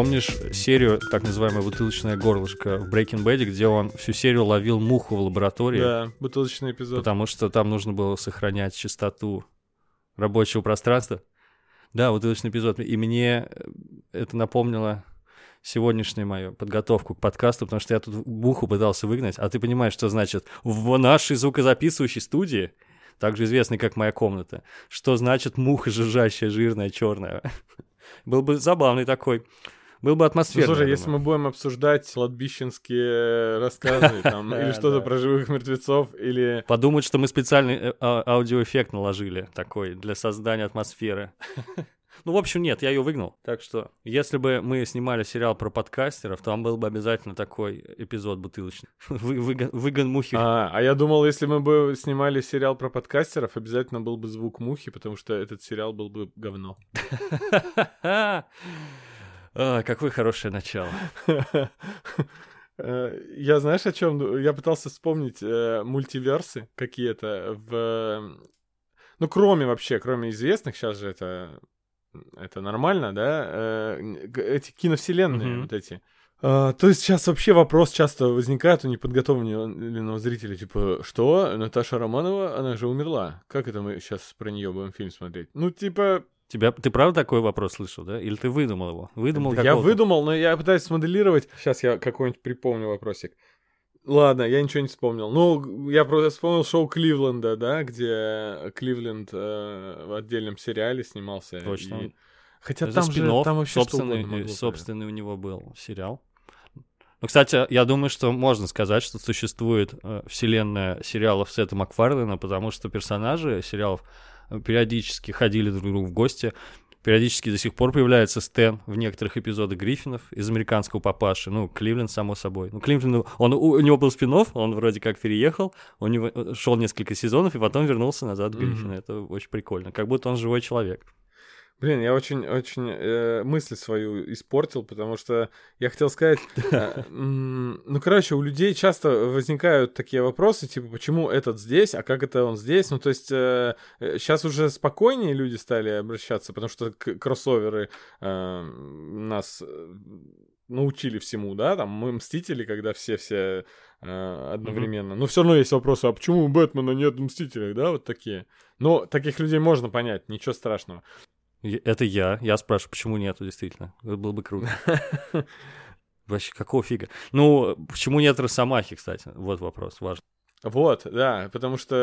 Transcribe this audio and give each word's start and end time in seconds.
помнишь 0.00 0.30
серию, 0.54 0.98
так 0.98 1.24
называемая 1.24 1.60
бутылочное 1.60 2.16
горлышко 2.16 2.78
в 2.78 2.88
Breaking 2.88 3.22
Bad, 3.22 3.44
где 3.44 3.66
он 3.66 3.90
всю 3.90 4.14
серию 4.14 4.46
ловил 4.46 4.80
муху 4.80 5.14
в 5.14 5.20
лаборатории? 5.20 5.78
Да, 5.78 6.12
бутылочный 6.20 6.70
эпизод. 6.70 7.00
Потому 7.00 7.26
что 7.26 7.50
там 7.50 7.68
нужно 7.68 7.92
было 7.92 8.16
сохранять 8.16 8.74
чистоту 8.74 9.44
рабочего 10.16 10.62
пространства. 10.62 11.20
Да, 11.92 12.12
бутылочный 12.12 12.48
эпизод. 12.48 12.80
И 12.80 12.96
мне 12.96 13.46
э, 13.50 13.64
это 14.12 14.38
напомнило 14.38 15.04
сегодняшнюю 15.60 16.26
мою 16.26 16.54
подготовку 16.54 17.14
к 17.14 17.20
подкасту, 17.20 17.66
потому 17.66 17.80
что 17.80 17.92
я 17.92 18.00
тут 18.00 18.26
муху 18.26 18.66
пытался 18.66 19.06
выгнать, 19.06 19.36
а 19.36 19.50
ты 19.50 19.60
понимаешь, 19.60 19.92
что 19.92 20.08
значит 20.08 20.46
в 20.64 20.96
нашей 20.96 21.36
звукозаписывающей 21.36 22.22
студии, 22.22 22.72
также 23.18 23.44
известной 23.44 23.76
как 23.76 23.96
моя 23.96 24.12
комната, 24.12 24.62
что 24.88 25.18
значит 25.18 25.58
муха 25.58 25.90
жужжащая, 25.90 26.48
жирная, 26.48 26.88
черная. 26.88 27.42
Был 28.24 28.40
бы 28.40 28.56
забавный 28.56 29.04
такой 29.04 29.44
был 30.02 30.16
бы 30.16 30.24
атмосферно. 30.24 30.68
Ну, 30.68 30.74
слушай, 30.74 30.88
если 30.88 31.10
мы 31.10 31.18
будем 31.18 31.46
обсуждать 31.46 32.10
кладбищенские 32.12 33.58
рассказы 33.58 34.22
там, 34.22 34.54
или 34.60 34.72
что-то 34.72 35.00
про 35.00 35.18
живых 35.18 35.48
мертвецов, 35.48 36.14
или... 36.14 36.64
Подумать, 36.66 37.04
что 37.04 37.18
мы 37.18 37.28
специальный 37.28 37.74
э, 37.74 37.92
а, 38.00 38.22
аудиоэффект 38.26 38.92
наложили 38.92 39.48
такой 39.54 39.94
для 39.94 40.14
создания 40.14 40.64
атмосферы. 40.64 41.32
Ну, 42.24 42.32
в 42.32 42.36
общем, 42.36 42.60
нет, 42.60 42.82
я 42.82 42.90
ее 42.90 43.02
выгнал. 43.02 43.38
Так 43.42 43.62
что, 43.62 43.92
если 44.04 44.36
бы 44.36 44.60
мы 44.62 44.84
снимали 44.84 45.22
сериал 45.22 45.54
про 45.54 45.70
подкастеров, 45.70 46.42
там 46.42 46.62
был 46.62 46.76
бы 46.76 46.86
обязательно 46.86 47.34
такой 47.34 47.82
эпизод 47.96 48.38
бутылочный. 48.38 48.90
Вы, 49.08 49.40
выгон, 49.40 49.70
выгон 49.72 50.08
мухи. 50.08 50.36
А, 50.38 50.70
а 50.72 50.82
я 50.82 50.94
думал, 50.94 51.24
если 51.24 51.46
мы 51.46 51.60
бы 51.60 51.94
снимали 51.96 52.40
сериал 52.40 52.76
про 52.76 52.90
подкастеров, 52.90 53.56
обязательно 53.56 54.00
был 54.00 54.16
бы 54.16 54.28
звук 54.28 54.60
мухи, 54.60 54.90
потому 54.90 55.16
что 55.16 55.34
этот 55.34 55.62
сериал 55.62 55.92
был 55.92 56.10
бы 56.10 56.30
говно. 56.36 56.76
А, 59.54 59.82
какое 59.82 60.10
хорошее 60.10 60.52
начало. 60.52 60.90
Э, 62.82 63.14
я 63.36 63.60
знаешь 63.60 63.84
о 63.84 63.92
чем? 63.92 64.38
Я 64.38 64.54
пытался 64.54 64.88
вспомнить 64.88 65.42
э, 65.42 65.82
мультиверсы 65.84 66.66
какие-то 66.76 67.54
в... 67.58 68.40
Ну, 69.18 69.28
кроме 69.28 69.66
вообще, 69.66 69.98
кроме 69.98 70.30
известных, 70.30 70.76
сейчас 70.76 70.96
же 70.96 71.10
это 71.10 71.60
это 72.36 72.60
нормально, 72.60 73.14
да, 73.14 73.44
э, 73.46 74.28
эти 74.34 74.72
киновселенные 74.72 75.48
mm-hmm. 75.48 75.60
вот 75.60 75.72
эти. 75.72 76.00
Uh, 76.42 76.72
то 76.72 76.88
есть 76.88 77.02
сейчас 77.02 77.26
вообще 77.26 77.52
вопрос 77.52 77.90
часто 77.90 78.28
возникает 78.28 78.82
у 78.86 78.88
неподготовленного 78.88 80.18
зрителя, 80.18 80.56
типа, 80.56 81.00
что, 81.02 81.54
Наташа 81.58 81.98
Романова, 81.98 82.58
она 82.58 82.76
же 82.76 82.88
умерла, 82.88 83.42
как 83.46 83.68
это 83.68 83.82
мы 83.82 84.00
сейчас 84.00 84.34
про 84.38 84.50
нее 84.50 84.72
будем 84.72 84.90
фильм 84.92 85.10
смотреть? 85.10 85.50
Ну, 85.52 85.70
типа... 85.70 86.24
Тебя, 86.50 86.72
ты 86.72 86.90
правда 86.90 87.20
такой 87.20 87.40
вопрос 87.40 87.74
слышал, 87.74 88.04
да? 88.04 88.20
Или 88.20 88.34
ты 88.34 88.50
выдумал 88.50 88.88
его? 88.90 89.10
Выдумал 89.14 89.54
Я 89.54 89.76
выдумал, 89.76 90.24
но 90.24 90.34
я 90.34 90.56
пытаюсь 90.56 90.82
смоделировать. 90.82 91.48
Сейчас 91.56 91.84
я 91.84 91.96
какой-нибудь 91.96 92.42
припомню 92.42 92.88
вопросик. 92.88 93.36
Ладно, 94.04 94.42
я 94.42 94.60
ничего 94.60 94.80
не 94.80 94.88
вспомнил. 94.88 95.30
Ну, 95.30 95.90
я 95.90 96.04
просто 96.04 96.30
вспомнил 96.30 96.64
шоу 96.64 96.88
Кливленда, 96.88 97.56
да, 97.56 97.84
где 97.84 98.72
Кливленд 98.74 99.28
э, 99.32 100.04
в 100.08 100.14
отдельном 100.14 100.56
сериале 100.56 101.04
снимался. 101.04 101.60
Точно. 101.60 101.94
И... 101.94 102.14
Хотя 102.60 102.86
Это 102.86 102.94
там 102.96 103.12
же 103.12 103.44
там 103.44 103.56
вообще 103.58 103.74
собственный, 103.74 104.24
могло, 104.24 104.48
собственный 104.48 105.06
у 105.06 105.10
него 105.10 105.36
был 105.36 105.72
сериал. 105.78 106.20
Ну, 106.74 107.28
кстати, 107.28 107.64
я 107.72 107.84
думаю, 107.84 108.10
что 108.10 108.32
можно 108.32 108.66
сказать, 108.66 109.04
что 109.04 109.20
существует 109.20 109.94
э, 110.02 110.22
вселенная 110.26 111.00
сериалов 111.04 111.52
Сета 111.52 111.76
Макфарлина, 111.76 112.38
потому 112.38 112.72
что 112.72 112.88
персонажи 112.88 113.60
сериалов 113.62 114.02
периодически 114.64 115.32
ходили 115.32 115.70
друг 115.70 115.82
к 115.82 115.86
другу 115.86 116.06
в 116.06 116.12
гости. 116.12 116.52
Периодически 117.02 117.50
до 117.50 117.56
сих 117.56 117.74
пор 117.74 117.92
появляется 117.92 118.42
Стэн 118.42 118.80
в 118.86 118.94
некоторых 118.94 119.38
эпизодах 119.38 119.78
Гриффинов 119.78 120.30
из 120.32 120.50
«Американского 120.50 121.00
папаши». 121.00 121.50
Ну, 121.50 121.66
Кливленд, 121.66 122.10
само 122.10 122.34
собой. 122.34 122.68
Ну, 122.72 122.80
Кливленд, 122.80 123.26
он, 123.38 123.54
у, 123.54 123.80
него 123.80 123.96
был 123.96 124.10
спин 124.10 124.34
он 124.34 124.74
вроде 124.74 125.00
как 125.00 125.18
переехал, 125.18 125.74
у 125.98 126.08
него 126.08 126.30
э, 126.34 126.52
шел 126.54 126.76
несколько 126.76 127.14
сезонов, 127.14 127.54
и 127.54 127.58
потом 127.58 127.86
вернулся 127.86 128.26
назад 128.26 128.54
в 128.54 128.58
Гриффина. 128.58 128.92
Mm-hmm. 128.92 128.98
Это 128.98 129.20
очень 129.22 129.48
прикольно. 129.48 129.92
Как 129.92 130.08
будто 130.08 130.28
он 130.28 130.36
живой 130.36 130.60
человек. 130.60 131.06
Блин, 131.80 132.00
я 132.00 132.12
очень-очень 132.12 132.90
э, 132.90 133.42
мысль 133.42 133.74
свою 133.74 134.30
испортил, 134.30 134.82
потому 134.82 135.16
что 135.16 135.48
я 135.78 135.88
хотел 135.88 136.10
сказать, 136.10 136.38
э, 136.72 137.04
ну, 137.08 138.00
короче, 138.02 138.34
у 138.34 138.42
людей 138.42 138.74
часто 138.74 139.08
возникают 139.08 139.94
такие 139.94 140.22
вопросы, 140.22 140.68
типа, 140.68 140.88
почему 140.88 141.30
этот 141.30 141.58
здесь, 141.58 141.94
а 141.94 142.02
как 142.02 142.22
это 142.22 142.44
он 142.44 142.58
здесь? 142.58 142.90
Ну, 142.90 142.98
то 142.98 143.08
есть 143.08 143.32
э, 143.32 143.76
сейчас 143.98 144.44
уже 144.44 144.68
спокойнее 144.68 145.32
люди 145.32 145.56
стали 145.56 145.88
обращаться, 145.88 146.52
потому 146.52 146.68
что 146.68 146.90
кроссоверы 146.92 147.88
э, 148.20 148.62
нас 148.62 149.62
э, 149.66 149.94
научили 150.68 151.18
всему, 151.18 151.54
да, 151.54 151.76
там 151.76 151.88
мы 151.88 152.12
мстители, 152.12 152.64
когда 152.64 152.92
все-все 152.92 153.64
э, 154.02 154.50
одновременно. 154.52 155.14
Mm-hmm. 155.14 155.16
Но 155.16 155.26
все 155.26 155.42
равно 155.42 155.56
есть 155.56 155.72
вопросы, 155.72 156.04
а 156.06 156.12
почему 156.12 156.44
у 156.44 156.48
Бэтмена 156.48 156.90
нет 156.90 157.18
мстителей, 157.18 157.72
да, 157.72 157.90
вот 157.90 158.04
такие. 158.04 158.46
Но 158.78 159.06
таких 159.06 159.40
людей 159.40 159.58
можно 159.58 159.88
понять, 159.88 160.28
ничего 160.28 160.52
страшного. 160.52 161.02
Это 161.62 162.04
я. 162.04 162.38
Я 162.40 162.56
спрашиваю, 162.56 162.90
почему 162.90 163.16
нету, 163.16 163.44
действительно. 163.44 163.94
Это 164.02 164.16
было 164.16 164.32
бы 164.32 164.42
круто. 164.42 164.68
Вообще, 166.26 166.52
какого 166.52 166.82
фига? 166.82 167.08
Ну, 167.32 167.76
почему 167.88 168.20
нет 168.20 168.38
Росомахи, 168.38 168.96
кстати? 168.96 169.30
Вот 169.34 169.60
вопрос 169.60 170.00
важный. 170.00 170.22
Вот, 170.62 171.02
да, 171.10 171.48
потому 171.52 171.78
что 171.78 171.96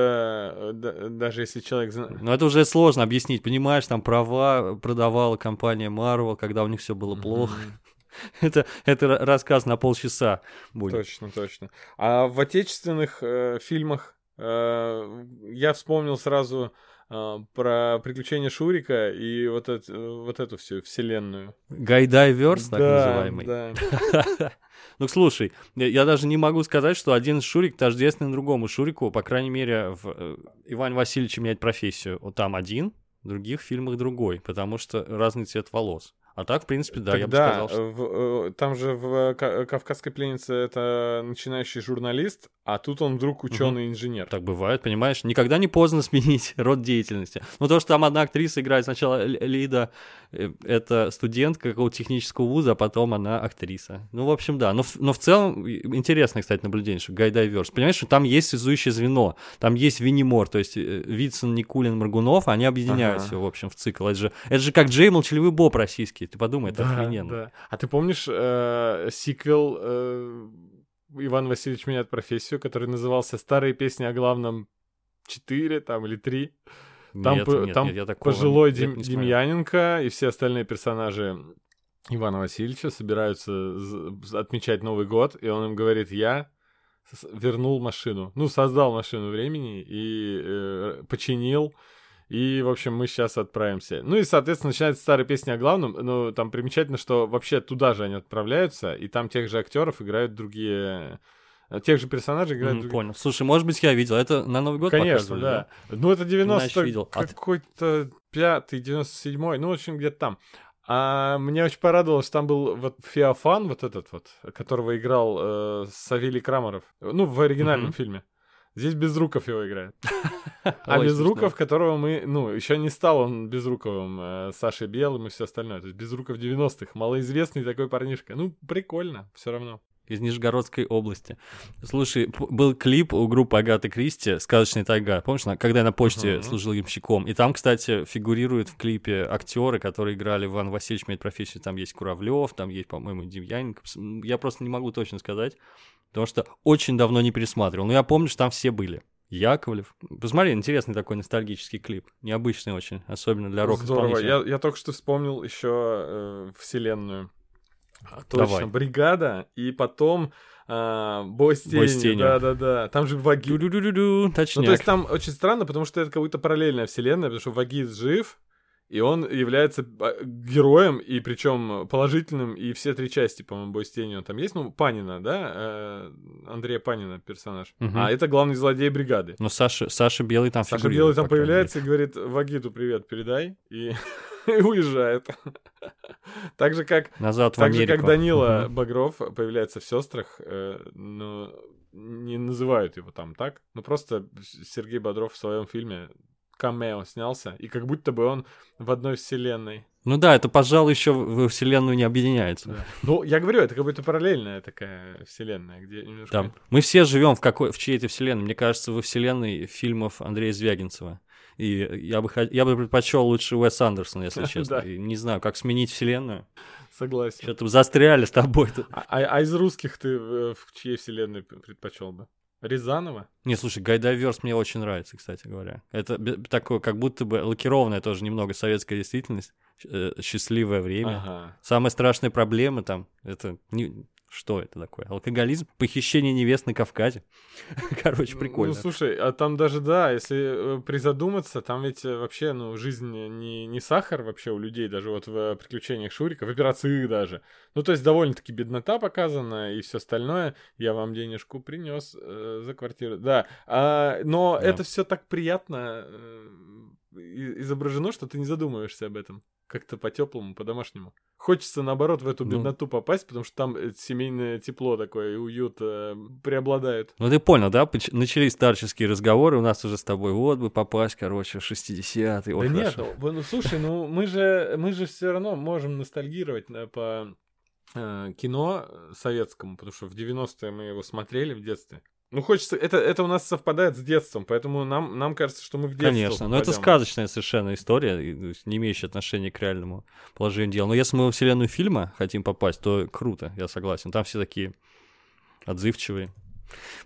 э, 0.56 0.72
да, 0.73 1.09
даже 1.09 1.41
если 1.41 1.59
человек... 1.59 1.94
Ну, 1.94 2.31
это 2.31 2.44
уже 2.45 2.66
сложно 2.66 3.03
объяснить, 3.03 3.44
понимаешь, 3.44 3.85
там 3.85 4.01
права 4.01 4.75
продавала 4.75 5.38
компания 5.38 5.89
Marvel, 5.89 6.35
когда 6.35 6.63
у 6.63 6.68
них 6.68 6.79
все 6.79 6.95
было 6.95 7.16
плохо. 7.16 7.53
это, 8.41 8.66
это 8.85 9.19
рассказ 9.19 9.68
на 9.68 9.78
полчаса 9.78 10.41
будет. 10.74 10.94
Точно, 10.94 11.29
точно. 11.29 11.69
А 11.97 12.28
в 12.28 12.39
отечественных 12.39 13.19
э, 13.22 13.59
фильмах 13.62 14.18
э, 14.38 15.25
я 15.51 15.74
вспомнил 15.74 16.18
сразу 16.18 16.74
про 17.07 18.00
приключения 18.03 18.50
Шурика 18.50 19.12
и 19.12 19.47
вот, 19.47 19.69
это, 19.69 19.97
вот 19.97 20.40
эту 20.40 20.57
всю 20.57 20.81
вселенную. 20.81 21.56
Гайдайверс, 21.69 22.69
так 22.69 22.79
да, 22.79 23.06
называемый. 23.06 23.45
Да. 23.45 23.73
ну, 25.00 25.07
слушай, 25.07 25.53
я 25.75 26.06
даже 26.06 26.28
не 26.28 26.38
могу 26.38 26.63
сказать, 26.63 26.97
что 26.97 27.13
один 27.13 27.41
Шурик 27.41 27.78
тождественный 27.78 28.31
другому 28.31 28.68
Шурику, 28.68 29.09
по 29.09 29.23
крайней 29.23 29.50
мере, 29.50 29.90
в 29.91 30.13
э, 30.16 30.38
Иван 30.66 30.95
Васильевич 30.95 31.38
меняет 31.38 31.59
профессию. 31.59 32.19
Вот 32.22 32.35
там 32.35 32.56
один, 32.56 32.94
в 33.24 33.29
других 33.29 33.62
фильмах 33.62 33.97
другой, 33.97 34.41
потому 34.41 34.78
что 34.78 35.06
разный 35.06 35.45
цвет 35.45 35.72
волос. 35.72 36.13
А 36.38 36.46
так, 36.46 36.64
в 36.64 36.66
принципе, 36.68 37.00
да, 37.00 37.14
Тогда 37.14 37.20
я 37.20 37.28
бы 37.28 37.68
сказал, 37.68 37.70
что... 37.70 37.92
В, 37.92 38.48
э, 38.50 38.52
там 38.52 38.75
же 38.75 38.94
в 38.94 39.34
«Кавказской 39.34 40.12
пленнице» 40.12 40.53
это 40.53 41.24
начинающий 41.25 41.81
журналист, 41.81 42.48
а 42.64 42.78
тут 42.78 43.02
он 43.02 43.16
вдруг 43.16 43.44
ученый-инженер. 43.46 44.28
Так 44.28 44.44
бывает, 44.44 44.84
понимаешь? 44.84 45.24
Никогда 45.24 45.58
не 45.58 45.68
поздно 45.68 46.02
сменить 46.03 46.53
род 46.58 46.81
деятельности. 46.81 47.42
Ну, 47.59 47.68
то, 47.68 47.80
что 47.80 47.88
там 47.88 48.03
одна 48.03 48.22
актриса 48.22 48.62
играет 48.62 48.84
сначала 48.84 49.25
Лида, 49.25 49.90
э, 50.31 50.52
это 50.64 51.09
студентка 51.09 51.70
какого-то 51.70 51.96
технического 51.96 52.46
вуза, 52.46 52.74
а 52.74 52.75
потом 52.75 53.16
она 53.16 53.40
актриса. 53.40 54.08
Ну, 54.12 54.25
в 54.25 54.30
общем, 54.30 54.59
да. 54.59 54.74
Но, 54.74 54.84
но 55.00 55.14
в 55.14 55.18
целом, 55.18 55.68
интересное, 55.68 56.44
кстати, 56.44 56.62
наблюдение, 56.62 57.00
что 57.00 57.14
Гайдайверс. 57.14 57.72
Понимаешь, 57.72 57.96
что 57.96 58.06
там 58.06 58.25
есть 58.25 58.50
связующее 58.50 58.92
звено, 58.92 59.38
там 59.58 59.74
есть 59.74 60.02
Виннимор, 60.02 60.50
то 60.50 60.59
есть 60.59 60.78
э, 60.78 60.81
Вицин, 60.81 61.56
Никулин, 61.56 61.98
Маргунов, 61.98 62.48
они 62.48 62.66
объединяют 62.66 63.24
ага. 63.24 63.38
в 63.38 63.46
общем, 63.46 63.72
в 63.72 63.75
цикл. 63.75 64.06
Это 64.06 64.19
же, 64.19 64.31
это 64.50 64.59
же 64.59 64.72
как 64.72 64.90
Джей, 64.90 65.09
молчаливый 65.09 65.50
Боб 65.52 65.75
российский, 65.75 66.26
ты 66.27 66.38
подумай, 66.38 66.71
это 66.71 66.83
да, 66.83 66.91
охрененно. 66.91 67.29
Да. 67.29 67.51
А 67.69 67.77
ты 67.77 67.88
помнишь 67.88 68.27
э, 68.29 69.09
сиквел... 69.11 69.77
Э 69.79 70.49
Иван 71.15 71.47
Васильевич 71.47 71.88
меняет 71.88 72.09
профессию, 72.09 72.59
который 72.59 72.88
назывался 72.88 73.38
«Старые 73.38 73.73
песни 73.73 74.03
о 74.03 74.13
главном 74.13 74.68
4» 75.29 75.79
там, 75.79 76.06
или 76.06 76.18
3. 76.18 76.53
Там, 77.24 77.38
нет, 77.38 77.47
нет, 77.47 77.74
там 77.74 77.94
нет, 77.94 78.19
пожилой 78.19 78.71
Дем, 78.71 78.95
нет, 78.95 79.06
Демьяненко 79.06 80.01
и 80.03 80.09
все 80.09 80.27
остальные 80.27 80.65
персонажи 80.65 81.38
Ивана 82.09 82.39
Васильевича 82.39 82.89
собираются 82.89 83.51
отмечать 84.33 84.83
Новый 84.83 85.06
год, 85.07 85.35
и 85.41 85.47
он 85.47 85.71
им 85.71 85.75
говорит, 85.75 86.12
я 86.12 86.50
вернул 87.31 87.80
машину, 87.80 88.31
ну, 88.35 88.50
создал 88.50 88.94
машину 88.94 89.30
времени 89.30 89.81
и 89.81 90.41
э, 90.44 91.03
починил 91.09 91.73
и, 92.29 92.62
в 92.62 92.69
общем, 92.69 92.94
мы 92.94 93.07
сейчас 93.07 93.38
отправимся. 93.38 94.01
Ну 94.03 94.18
и, 94.18 94.24
соответственно, 94.24 94.69
начинается 94.69 95.01
старая 95.01 95.25
песня 95.25 95.53
о 95.53 95.57
главном. 95.57 95.94
Ну, 95.94 96.31
там 96.33 96.51
примечательно, 96.51 96.97
что 96.97 97.25
вообще 97.25 97.62
туда 97.62 97.94
же 97.94 98.03
они 98.03 98.15
отправляются, 98.15 98.94
и 98.94 99.07
там 99.07 99.29
тех 99.29 99.50
же 99.50 99.59
актеров 99.59 100.01
играют 100.01 100.33
другие 100.33 101.19
э, 101.69 101.79
Тех 101.81 102.01
же 102.01 102.07
персонажей 102.07 102.57
играют. 102.57 102.77
Mm, 102.77 102.81
другие. 102.81 102.91
Понял. 102.91 103.13
Слушай, 103.15 103.44
может 103.44 103.65
быть, 103.65 103.81
я 103.81 103.94
видел. 103.94 104.15
Это 104.15 104.44
на 104.44 104.59
Новый 104.59 104.79
год 104.79 104.91
Конечно, 104.91 105.38
да. 105.38 105.69
да. 105.89 105.95
Ну, 105.95 106.12
это 106.12 106.25
90 106.25 106.81
видел. 106.81 107.09
А 107.13 107.25
какой-то 107.25 108.09
пятый, 108.31 108.81
97-й, 108.81 109.57
ну, 109.57 109.69
в 109.69 109.73
общем, 109.73 109.97
где-то 109.97 110.18
там. 110.18 110.38
А 110.89 111.38
мне 111.38 111.63
очень 111.63 111.80
порадовало, 111.80 112.23
что 112.23 112.31
там 112.31 112.47
был 112.47 112.75
вот 112.75 112.97
Феофан, 113.06 113.68
вот 113.68 113.83
этот 113.83 114.12
вот, 114.12 114.27
которого 114.53 114.97
играл 114.97 115.38
э, 115.39 115.85
Савелий 115.91 116.41
Крамаров. 116.41 116.83
Ну, 117.00 117.25
в 117.25 117.39
оригинальном 117.39 117.91
mm-hmm. 117.91 117.95
фильме 117.95 118.23
Здесь 118.77 118.94
Безруков 118.94 119.47
его 119.47 119.68
играет. 119.68 119.95
А 120.85 121.00
Безруков, 121.00 121.56
которого 121.56 121.95
мы, 121.95 122.24
ну, 122.25 122.50
еще 122.50 122.77
не 122.77 122.89
стал 122.89 123.19
он 123.19 123.50
Безруковым, 123.50 124.19
э, 124.19 124.51
Сашей 124.53 124.88
Белым 124.88 125.27
и 125.27 125.29
все 125.29 125.45
остальное. 125.45 125.79
То 125.79 125.88
есть 125.88 125.97
Безруков 125.97 126.38
90-х, 126.38 126.91
малоизвестный 126.94 127.63
такой 127.63 127.88
парнишка. 127.88 128.35
Ну, 128.35 128.53
прикольно, 128.68 129.29
все 129.33 129.51
равно 129.51 129.81
из 130.07 130.19
Нижегородской 130.19 130.85
области. 130.85 131.38
Слушай, 131.83 132.29
был 132.38 132.74
клип 132.74 133.13
у 133.13 133.27
группы 133.27 133.57
Агаты 133.57 133.89
Кристи 133.89 134.39
«Сказочная 134.39 134.85
тайга». 134.85 135.21
Помнишь, 135.21 135.44
когда 135.59 135.80
я 135.80 135.83
на 135.83 135.91
почте 135.91 136.35
uh-huh. 136.35 136.44
служил 136.44 136.73
ямщиком? 136.73 137.27
И 137.27 137.33
там, 137.33 137.53
кстати, 137.53 138.06
фигурируют 138.06 138.69
в 138.69 138.77
клипе 138.77 139.27
актеры, 139.30 139.80
которые 139.80 140.15
играли 140.15 140.45
в 140.45 140.53
Иван 140.53 140.69
Васильевич 140.69 141.07
меняет 141.07 141.21
профессию. 141.21 141.62
Там 141.62 141.75
есть 141.75 141.94
Куравлев, 141.94 142.53
там 142.53 142.69
есть, 142.69 142.88
по-моему, 142.88 143.25
Демьяненко. 143.25 143.81
Я 144.23 144.38
просто 144.38 144.63
не 144.63 144.69
могу 144.69 144.91
точно 144.91 145.19
сказать, 145.19 145.57
потому 146.09 146.25
что 146.27 146.45
очень 146.63 146.98
давно 146.98 147.21
не 147.21 147.31
пересматривал. 147.31 147.88
Но 147.88 147.94
я 147.94 148.04
помню, 148.04 148.27
что 148.27 148.39
там 148.39 148.51
все 148.51 148.71
были. 148.71 149.04
Яковлев. 149.30 149.95
Посмотри, 150.21 150.54
интересный 150.54 150.94
такой 150.94 151.18
ностальгический 151.18 151.80
клип. 151.80 152.07
Необычный 152.21 152.74
очень, 152.74 153.01
особенно 153.07 153.51
для 153.51 153.65
рок 153.65 153.81
Здорово. 153.81 154.19
Я, 154.19 154.42
я 154.45 154.57
только 154.57 154.77
что 154.77 154.94
вспомнил 154.94 155.44
еще 155.44 155.69
э, 155.69 156.51
вселенную 156.57 157.30
а, 158.09 158.21
точно, 158.30 158.48
Давай. 158.48 158.65
бригада, 158.65 159.50
и 159.56 159.71
потом 159.71 160.31
а, 160.68 161.24
Бой 161.24 161.56
с 161.56 161.63
тенью. 161.63 162.19
Да-да-да. 162.19 162.89
Там 162.89 163.07
же 163.07 163.18
Ваги... 163.18 163.51
Ну, 163.51 164.31
то 164.31 164.42
есть 164.44 164.86
там 164.86 165.07
очень 165.09 165.31
странно, 165.31 165.65
потому 165.65 165.86
что 165.86 166.01
это 166.01 166.12
как 166.12 166.21
будто 166.21 166.38
параллельная 166.38 166.86
вселенная, 166.86 167.30
потому 167.30 167.39
что 167.39 167.51
Вагиз 167.51 167.95
жив, 167.95 168.38
и 168.89 169.00
он 169.00 169.30
является 169.30 169.86
а, 170.00 170.24
героем, 170.24 170.98
и 171.00 171.19
причем 171.19 171.88
положительным, 171.88 172.54
и 172.54 172.74
все 172.74 172.94
три 172.94 173.10
части, 173.10 173.44
по-моему, 173.44 173.72
Бой 173.72 173.86
с 173.86 173.92
тенью 173.92 174.22
там 174.22 174.38
есть. 174.38 174.56
Ну, 174.56 174.72
Панина, 174.72 175.22
да? 175.22 175.51
Э, 175.56 176.12
Андрея 176.48 176.80
Панина 176.80 177.19
персонаж. 177.19 177.74
Угу. 177.80 177.92
А 177.95 178.12
это 178.12 178.28
главный 178.28 178.56
злодей 178.56 178.89
бригады. 178.89 179.36
Но 179.39 179.50
Саша, 179.50 179.89
Саша 179.89 180.24
Белый 180.24 180.51
там 180.51 180.63
Саша 180.63 180.89
Белый 180.89 181.13
там 181.13 181.28
появляется 181.28 181.80
и 181.80 181.81
говорит, 181.81 182.16
Вагиту 182.16 182.72
привет 182.72 183.07
передай. 183.07 183.57
И 183.69 183.92
и 184.48 184.62
уезжает. 184.62 185.28
Так 186.57 186.74
же, 186.74 186.83
как, 186.83 187.18
Назад 187.19 187.56
так 187.56 187.74
же, 187.74 187.88
как 187.88 188.04
Данила 188.04 188.68
Багров 188.69 189.18
появляется 189.18 189.80
в 189.80 189.86
сестрах, 189.86 190.42
э, 190.44 190.78
но 190.94 191.54
не 191.94 192.38
называют 192.38 192.98
его 192.98 193.12
там 193.12 193.33
так. 193.33 193.62
Ну, 193.74 193.81
просто 193.81 194.28
Сергей 194.42 195.00
Бодров 195.00 195.33
в 195.33 195.38
своем 195.38 195.66
фильме 195.68 196.10
камео 196.57 197.04
снялся, 197.06 197.56
и 197.59 197.68
как 197.68 197.86
будто 197.86 198.12
бы 198.12 198.25
он 198.25 198.45
в 198.80 198.92
одной 198.92 199.15
вселенной. 199.15 199.86
Ну 200.07 200.18
да, 200.18 200.36
это, 200.36 200.48
пожалуй, 200.48 200.94
еще 200.94 201.12
в 201.12 201.50
вселенную 201.50 201.98
не 201.98 202.04
объединяется. 202.04 202.69
Да. 202.69 202.86
Ну, 203.04 203.24
я 203.24 203.42
говорю, 203.42 203.59
это 203.59 203.75
как 203.75 203.83
будто 203.83 204.01
параллельная 204.01 204.62
такая 204.62 205.24
вселенная, 205.25 205.81
где 205.81 206.04
немножко... 206.04 206.44
Да. 206.44 206.51
Мы 206.69 206.80
все 206.80 207.04
живем 207.04 207.36
в 207.36 207.42
какой 207.42 207.71
в 207.71 207.77
чьей-то 207.77 208.07
вселенной. 208.07 208.44
Мне 208.44 208.56
кажется, 208.56 208.94
во 208.94 209.01
вселенной 209.01 209.65
фильмов 209.65 210.21
Андрея 210.21 210.54
Звягинцева. 210.54 211.19
И 211.57 211.80
я 212.07 212.21
бы, 212.21 212.30
я 212.51 212.65
бы 212.65 212.77
предпочел 212.77 213.25
лучше 213.25 213.57
Уэс 213.57 213.81
Андерсона, 213.81 214.24
если 214.24 214.45
честно. 214.50 214.77
И 214.77 214.98
не 214.98 215.18
знаю, 215.18 215.42
как 215.42 215.57
сменить 215.57 215.92
вселенную. 215.92 216.48
Согласен. 216.89 217.39
Что-то 217.42 217.68
застряли 217.68 218.25
с 218.25 218.31
тобой. 218.31 218.68
-то. 218.69 218.86
А, 218.92 219.06
а, 219.09 219.18
а 219.25 219.42
из 219.42 219.54
русских 219.54 219.98
ты 219.98 220.18
в 220.18 220.71
чьей 220.74 220.95
вселенной 220.95 221.44
предпочел 221.44 222.13
бы? 222.13 222.27
Рязанова? 222.62 223.27
Не, 223.45 223.56
слушай, 223.56 223.83
Гайдайверс 223.83 224.44
мне 224.44 224.56
очень 224.56 224.80
нравится, 224.80 225.18
кстати 225.18 225.48
говоря. 225.48 225.83
Это 225.92 226.18
такое, 226.50 226.80
как 226.80 226.98
будто 226.98 227.25
бы 227.25 227.36
лакированная 227.44 228.01
тоже 228.01 228.24
немного 228.24 228.54
советская 228.54 228.98
действительность, 228.98 229.54
э, 229.86 230.13
счастливое 230.21 230.81
время. 230.81 231.21
Ага. 231.21 231.57
Самые 231.62 231.92
страшные 231.92 232.31
проблемы 232.31 232.83
там, 232.83 233.07
это 233.24 233.57
не, 233.71 234.06
что 234.29 234.62
это 234.62 234.79
такое? 234.79 235.06
Алкоголизм? 235.07 235.68
Похищение 235.77 236.33
невест 236.33 236.65
на 236.65 236.74
Кавказе? 236.74 237.24
Короче, 238.03 238.38
прикольно. 238.38 238.74
Ну, 238.74 238.79
слушай, 238.79 239.15
а 239.15 239.31
там 239.31 239.56
даже, 239.56 239.79
да, 239.79 240.12
если 240.12 240.77
э, 240.77 240.81
призадуматься, 240.81 241.62
там 241.62 241.83
ведь 241.83 242.03
э, 242.03 242.15
вообще, 242.15 242.51
ну, 242.51 242.75
жизнь 242.75 243.09
не, 243.09 243.65
не 243.68 243.79
сахар 243.79 244.24
вообще 244.24 244.51
у 244.51 244.59
людей, 244.59 244.89
даже 244.89 245.12
вот 245.12 245.27
в 245.27 245.56
«Приключениях 245.56 246.12
Шурика», 246.12 246.45
в 246.45 246.50
«Операции» 246.50 247.06
даже. 247.07 247.41
Ну, 247.74 247.83
то 247.83 247.94
есть 247.94 248.03
довольно-таки 248.03 248.51
беднота 248.51 249.00
показана 249.00 249.74
и 249.74 249.81
все 249.81 249.97
остальное. 249.97 250.56
Я 250.77 250.94
вам 250.94 251.13
денежку 251.13 251.62
принес 251.62 252.15
э, 252.19 252.62
за 252.63 252.73
квартиру. 252.73 253.18
Да, 253.18 253.47
а, 253.65 254.19
но 254.25 254.59
да. 254.59 254.68
это 254.68 254.83
все 254.83 255.06
так 255.06 255.25
приятно 255.27 256.06
э, 256.06 256.50
изображено, 257.12 258.12
что 258.12 258.27
ты 258.27 258.38
не 258.38 258.45
задумываешься 258.45 259.06
об 259.06 259.18
этом 259.18 259.42
как-то 259.68 259.98
по-теплому, 259.98 260.56
по-домашнему. 260.56 261.13
Хочется, 261.36 261.83
наоборот, 261.83 262.21
в 262.21 262.27
эту 262.27 262.45
ну. 262.45 262.51
бедноту 262.51 262.86
ну, 262.86 262.89
попасть, 262.89 263.27
потому 263.27 263.44
что 263.44 263.56
там 263.56 263.75
э, 263.75 263.92
семейное 263.95 264.59
тепло 264.59 264.98
такое 264.98 265.33
и 265.33 265.36
уют 265.36 265.77
э, 265.81 266.15
преобладает. 266.44 267.13
Ну 267.19 267.30
ты 267.30 267.39
понял, 267.39 267.69
да? 267.69 267.89
Начались 268.12 268.54
старческие 268.54 269.09
разговоры 269.09 269.57
у 269.57 269.62
нас 269.62 269.83
уже 269.86 269.98
с 269.98 270.04
тобой. 270.04 270.31
Вот 270.31 270.57
бы 270.59 270.69
попасть, 270.69 271.15
короче, 271.15 271.59
60-й. 271.59 272.54
Да 272.54 272.68
нет, 272.68 272.95
ну, 272.98 273.31
ну 273.31 273.44
слушай, 273.44 273.77
ну 273.77 274.07
мы 274.07 274.25
же, 274.25 274.75
мы 274.77 274.94
же 274.94 275.06
все 275.06 275.31
равно 275.31 275.56
можем 275.56 275.98
ностальгировать 275.98 276.69
э, 276.69 276.88
по 276.88 277.36
э, 277.94 278.31
кино 278.38 278.88
советскому, 279.13 279.75
потому 279.75 279.94
что 279.94 280.07
в 280.07 280.15
90-е 280.15 280.71
мы 280.71 280.83
его 280.86 281.04
смотрели 281.04 281.54
в 281.54 281.62
детстве. 281.62 282.01
Ну, 282.29 282.41
хочется... 282.41 282.75
Это, 282.75 282.97
это 282.97 283.24
у 283.24 283.27
нас 283.27 283.47
совпадает 283.47 283.95
с 283.95 284.01
детством, 284.01 284.44
поэтому 284.44 284.83
нам, 284.83 285.18
нам 285.18 285.33
кажется, 285.33 285.63
что 285.63 285.77
мы 285.77 285.88
в 285.88 285.91
детстве 285.91 286.07
Конечно, 286.09 286.31
попадем. 286.31 286.51
но 286.51 286.57
это 286.57 286.74
сказочная 286.74 287.27
совершенно 287.27 287.74
история, 287.74 288.18
не 288.65 288.77
имеющая 288.77 289.07
отношения 289.07 289.50
к 289.50 289.59
реальному 289.62 290.06
положению 290.33 290.71
дел. 290.71 290.88
Но 290.88 290.94
если 290.94 291.15
мы 291.15 291.25
во 291.25 291.31
вселенную 291.31 291.69
фильма 291.69 292.13
хотим 292.18 292.44
попасть, 292.44 292.81
то 292.81 293.07
круто, 293.07 293.53
я 293.56 293.69
согласен. 293.69 294.12
Там 294.12 294.25
все 294.25 294.39
такие 294.39 294.74
отзывчивые, 295.65 296.33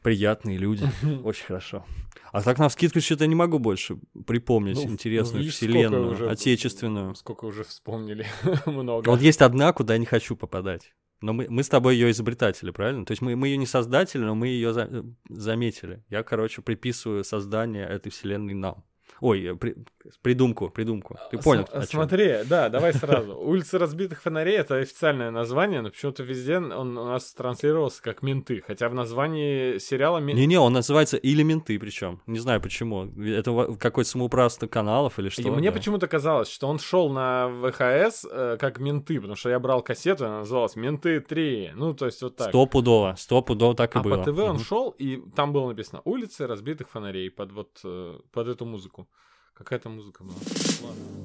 приятные 0.01 0.57
люди. 0.57 0.89
Очень 1.23 1.45
хорошо. 1.45 1.85
А 2.31 2.41
так 2.41 2.57
на 2.57 2.69
вскидку 2.69 2.99
что-то 3.01 3.27
не 3.27 3.35
могу 3.35 3.59
больше 3.59 3.97
припомнить 4.25 4.77
ну, 4.77 4.91
интересную 4.91 5.43
ну, 5.43 5.51
вселенную, 5.51 6.11
уже, 6.11 6.29
отечественную. 6.29 7.13
Сколько 7.13 7.45
уже 7.45 7.63
вспомнили, 7.63 8.25
много. 8.65 9.09
Вот 9.09 9.21
есть 9.21 9.41
одна, 9.41 9.71
куда 9.73 9.93
я 9.93 9.99
не 9.99 10.05
хочу 10.05 10.35
попадать. 10.35 10.93
Но 11.21 11.33
мы, 11.33 11.47
мы 11.49 11.63
с 11.63 11.69
тобой 11.69 11.95
ее 11.95 12.09
изобретатели, 12.11 12.71
правильно? 12.71 13.05
То 13.05 13.11
есть 13.11 13.21
мы, 13.21 13.35
мы 13.35 13.47
ее 13.47 13.57
не 13.57 13.67
создатели, 13.67 14.21
но 14.21 14.33
мы 14.33 14.47
ее 14.47 14.73
за, 14.73 15.05
заметили. 15.29 16.03
Я, 16.09 16.23
короче, 16.23 16.61
приписываю 16.61 17.23
создание 17.23 17.87
этой 17.87 18.11
вселенной 18.11 18.55
нам. 18.55 18.83
Ой, 19.21 19.45
э, 19.45 19.55
при, 19.55 19.75
придумку, 20.23 20.69
придумку. 20.69 21.17
Ты 21.29 21.37
понял? 21.37 21.67
С- 21.71 21.89
смотри, 21.89 22.39
да, 22.49 22.69
давай 22.69 22.91
сразу. 22.91 23.37
Улица 23.37 23.77
разбитых 23.77 24.21
фонарей 24.23 24.57
это 24.57 24.77
официальное 24.77 25.29
название, 25.29 25.81
но 25.81 25.91
почему-то 25.91 26.23
везде 26.23 26.57
он 26.57 26.97
у 26.97 27.05
нас 27.05 27.31
транслировался 27.33 28.01
как 28.01 28.23
менты. 28.23 28.63
Хотя 28.65 28.89
в 28.89 28.95
названии 28.95 29.77
сериала 29.77 30.19
Не-не, 30.19 30.59
он 30.59 30.73
называется 30.73 31.17
или 31.17 31.43
менты, 31.43 31.77
причем. 31.77 32.19
Не 32.25 32.39
знаю 32.39 32.61
почему. 32.61 33.11
Это 33.23 33.75
какой-то 33.79 34.09
самоуправство 34.09 34.65
каналов 34.65 35.19
или 35.19 35.29
что. 35.29 35.43
И 35.43 35.49
мне 35.51 35.69
да. 35.69 35.77
почему-то 35.77 36.07
казалось, 36.07 36.49
что 36.49 36.67
он 36.67 36.79
шел 36.79 37.09
на 37.09 37.47
ВХС 37.47 38.25
э, 38.29 38.57
как 38.59 38.79
менты, 38.79 39.17
потому 39.17 39.35
что 39.35 39.49
я 39.49 39.59
брал 39.59 39.83
кассету, 39.83 40.25
она 40.25 40.39
называлась 40.39 40.75
Менты 40.75 41.19
3. 41.19 41.73
Ну, 41.75 41.93
то 41.93 42.07
есть 42.07 42.23
вот 42.23 42.37
так. 42.37 42.49
Стопудово, 42.49 43.15
стопудово 43.17 43.75
так 43.75 43.95
и 43.95 43.99
а 43.99 44.01
было. 44.01 44.15
А 44.15 44.17
по 44.23 44.31
ТВ 44.31 44.39
он 44.39 44.57
шел, 44.59 44.89
и 44.97 45.21
там 45.35 45.53
было 45.53 45.67
написано 45.67 46.01
улицы 46.05 46.47
разбитых 46.47 46.89
фонарей 46.89 47.29
под 47.29 47.51
вот 47.51 47.79
э, 47.83 48.19
под 48.31 48.47
эту 48.47 48.65
музыку. 48.65 49.07
Какая-то 49.53 49.89
музыка 49.89 50.23
была. 50.23 50.37
Ладно. 50.81 51.21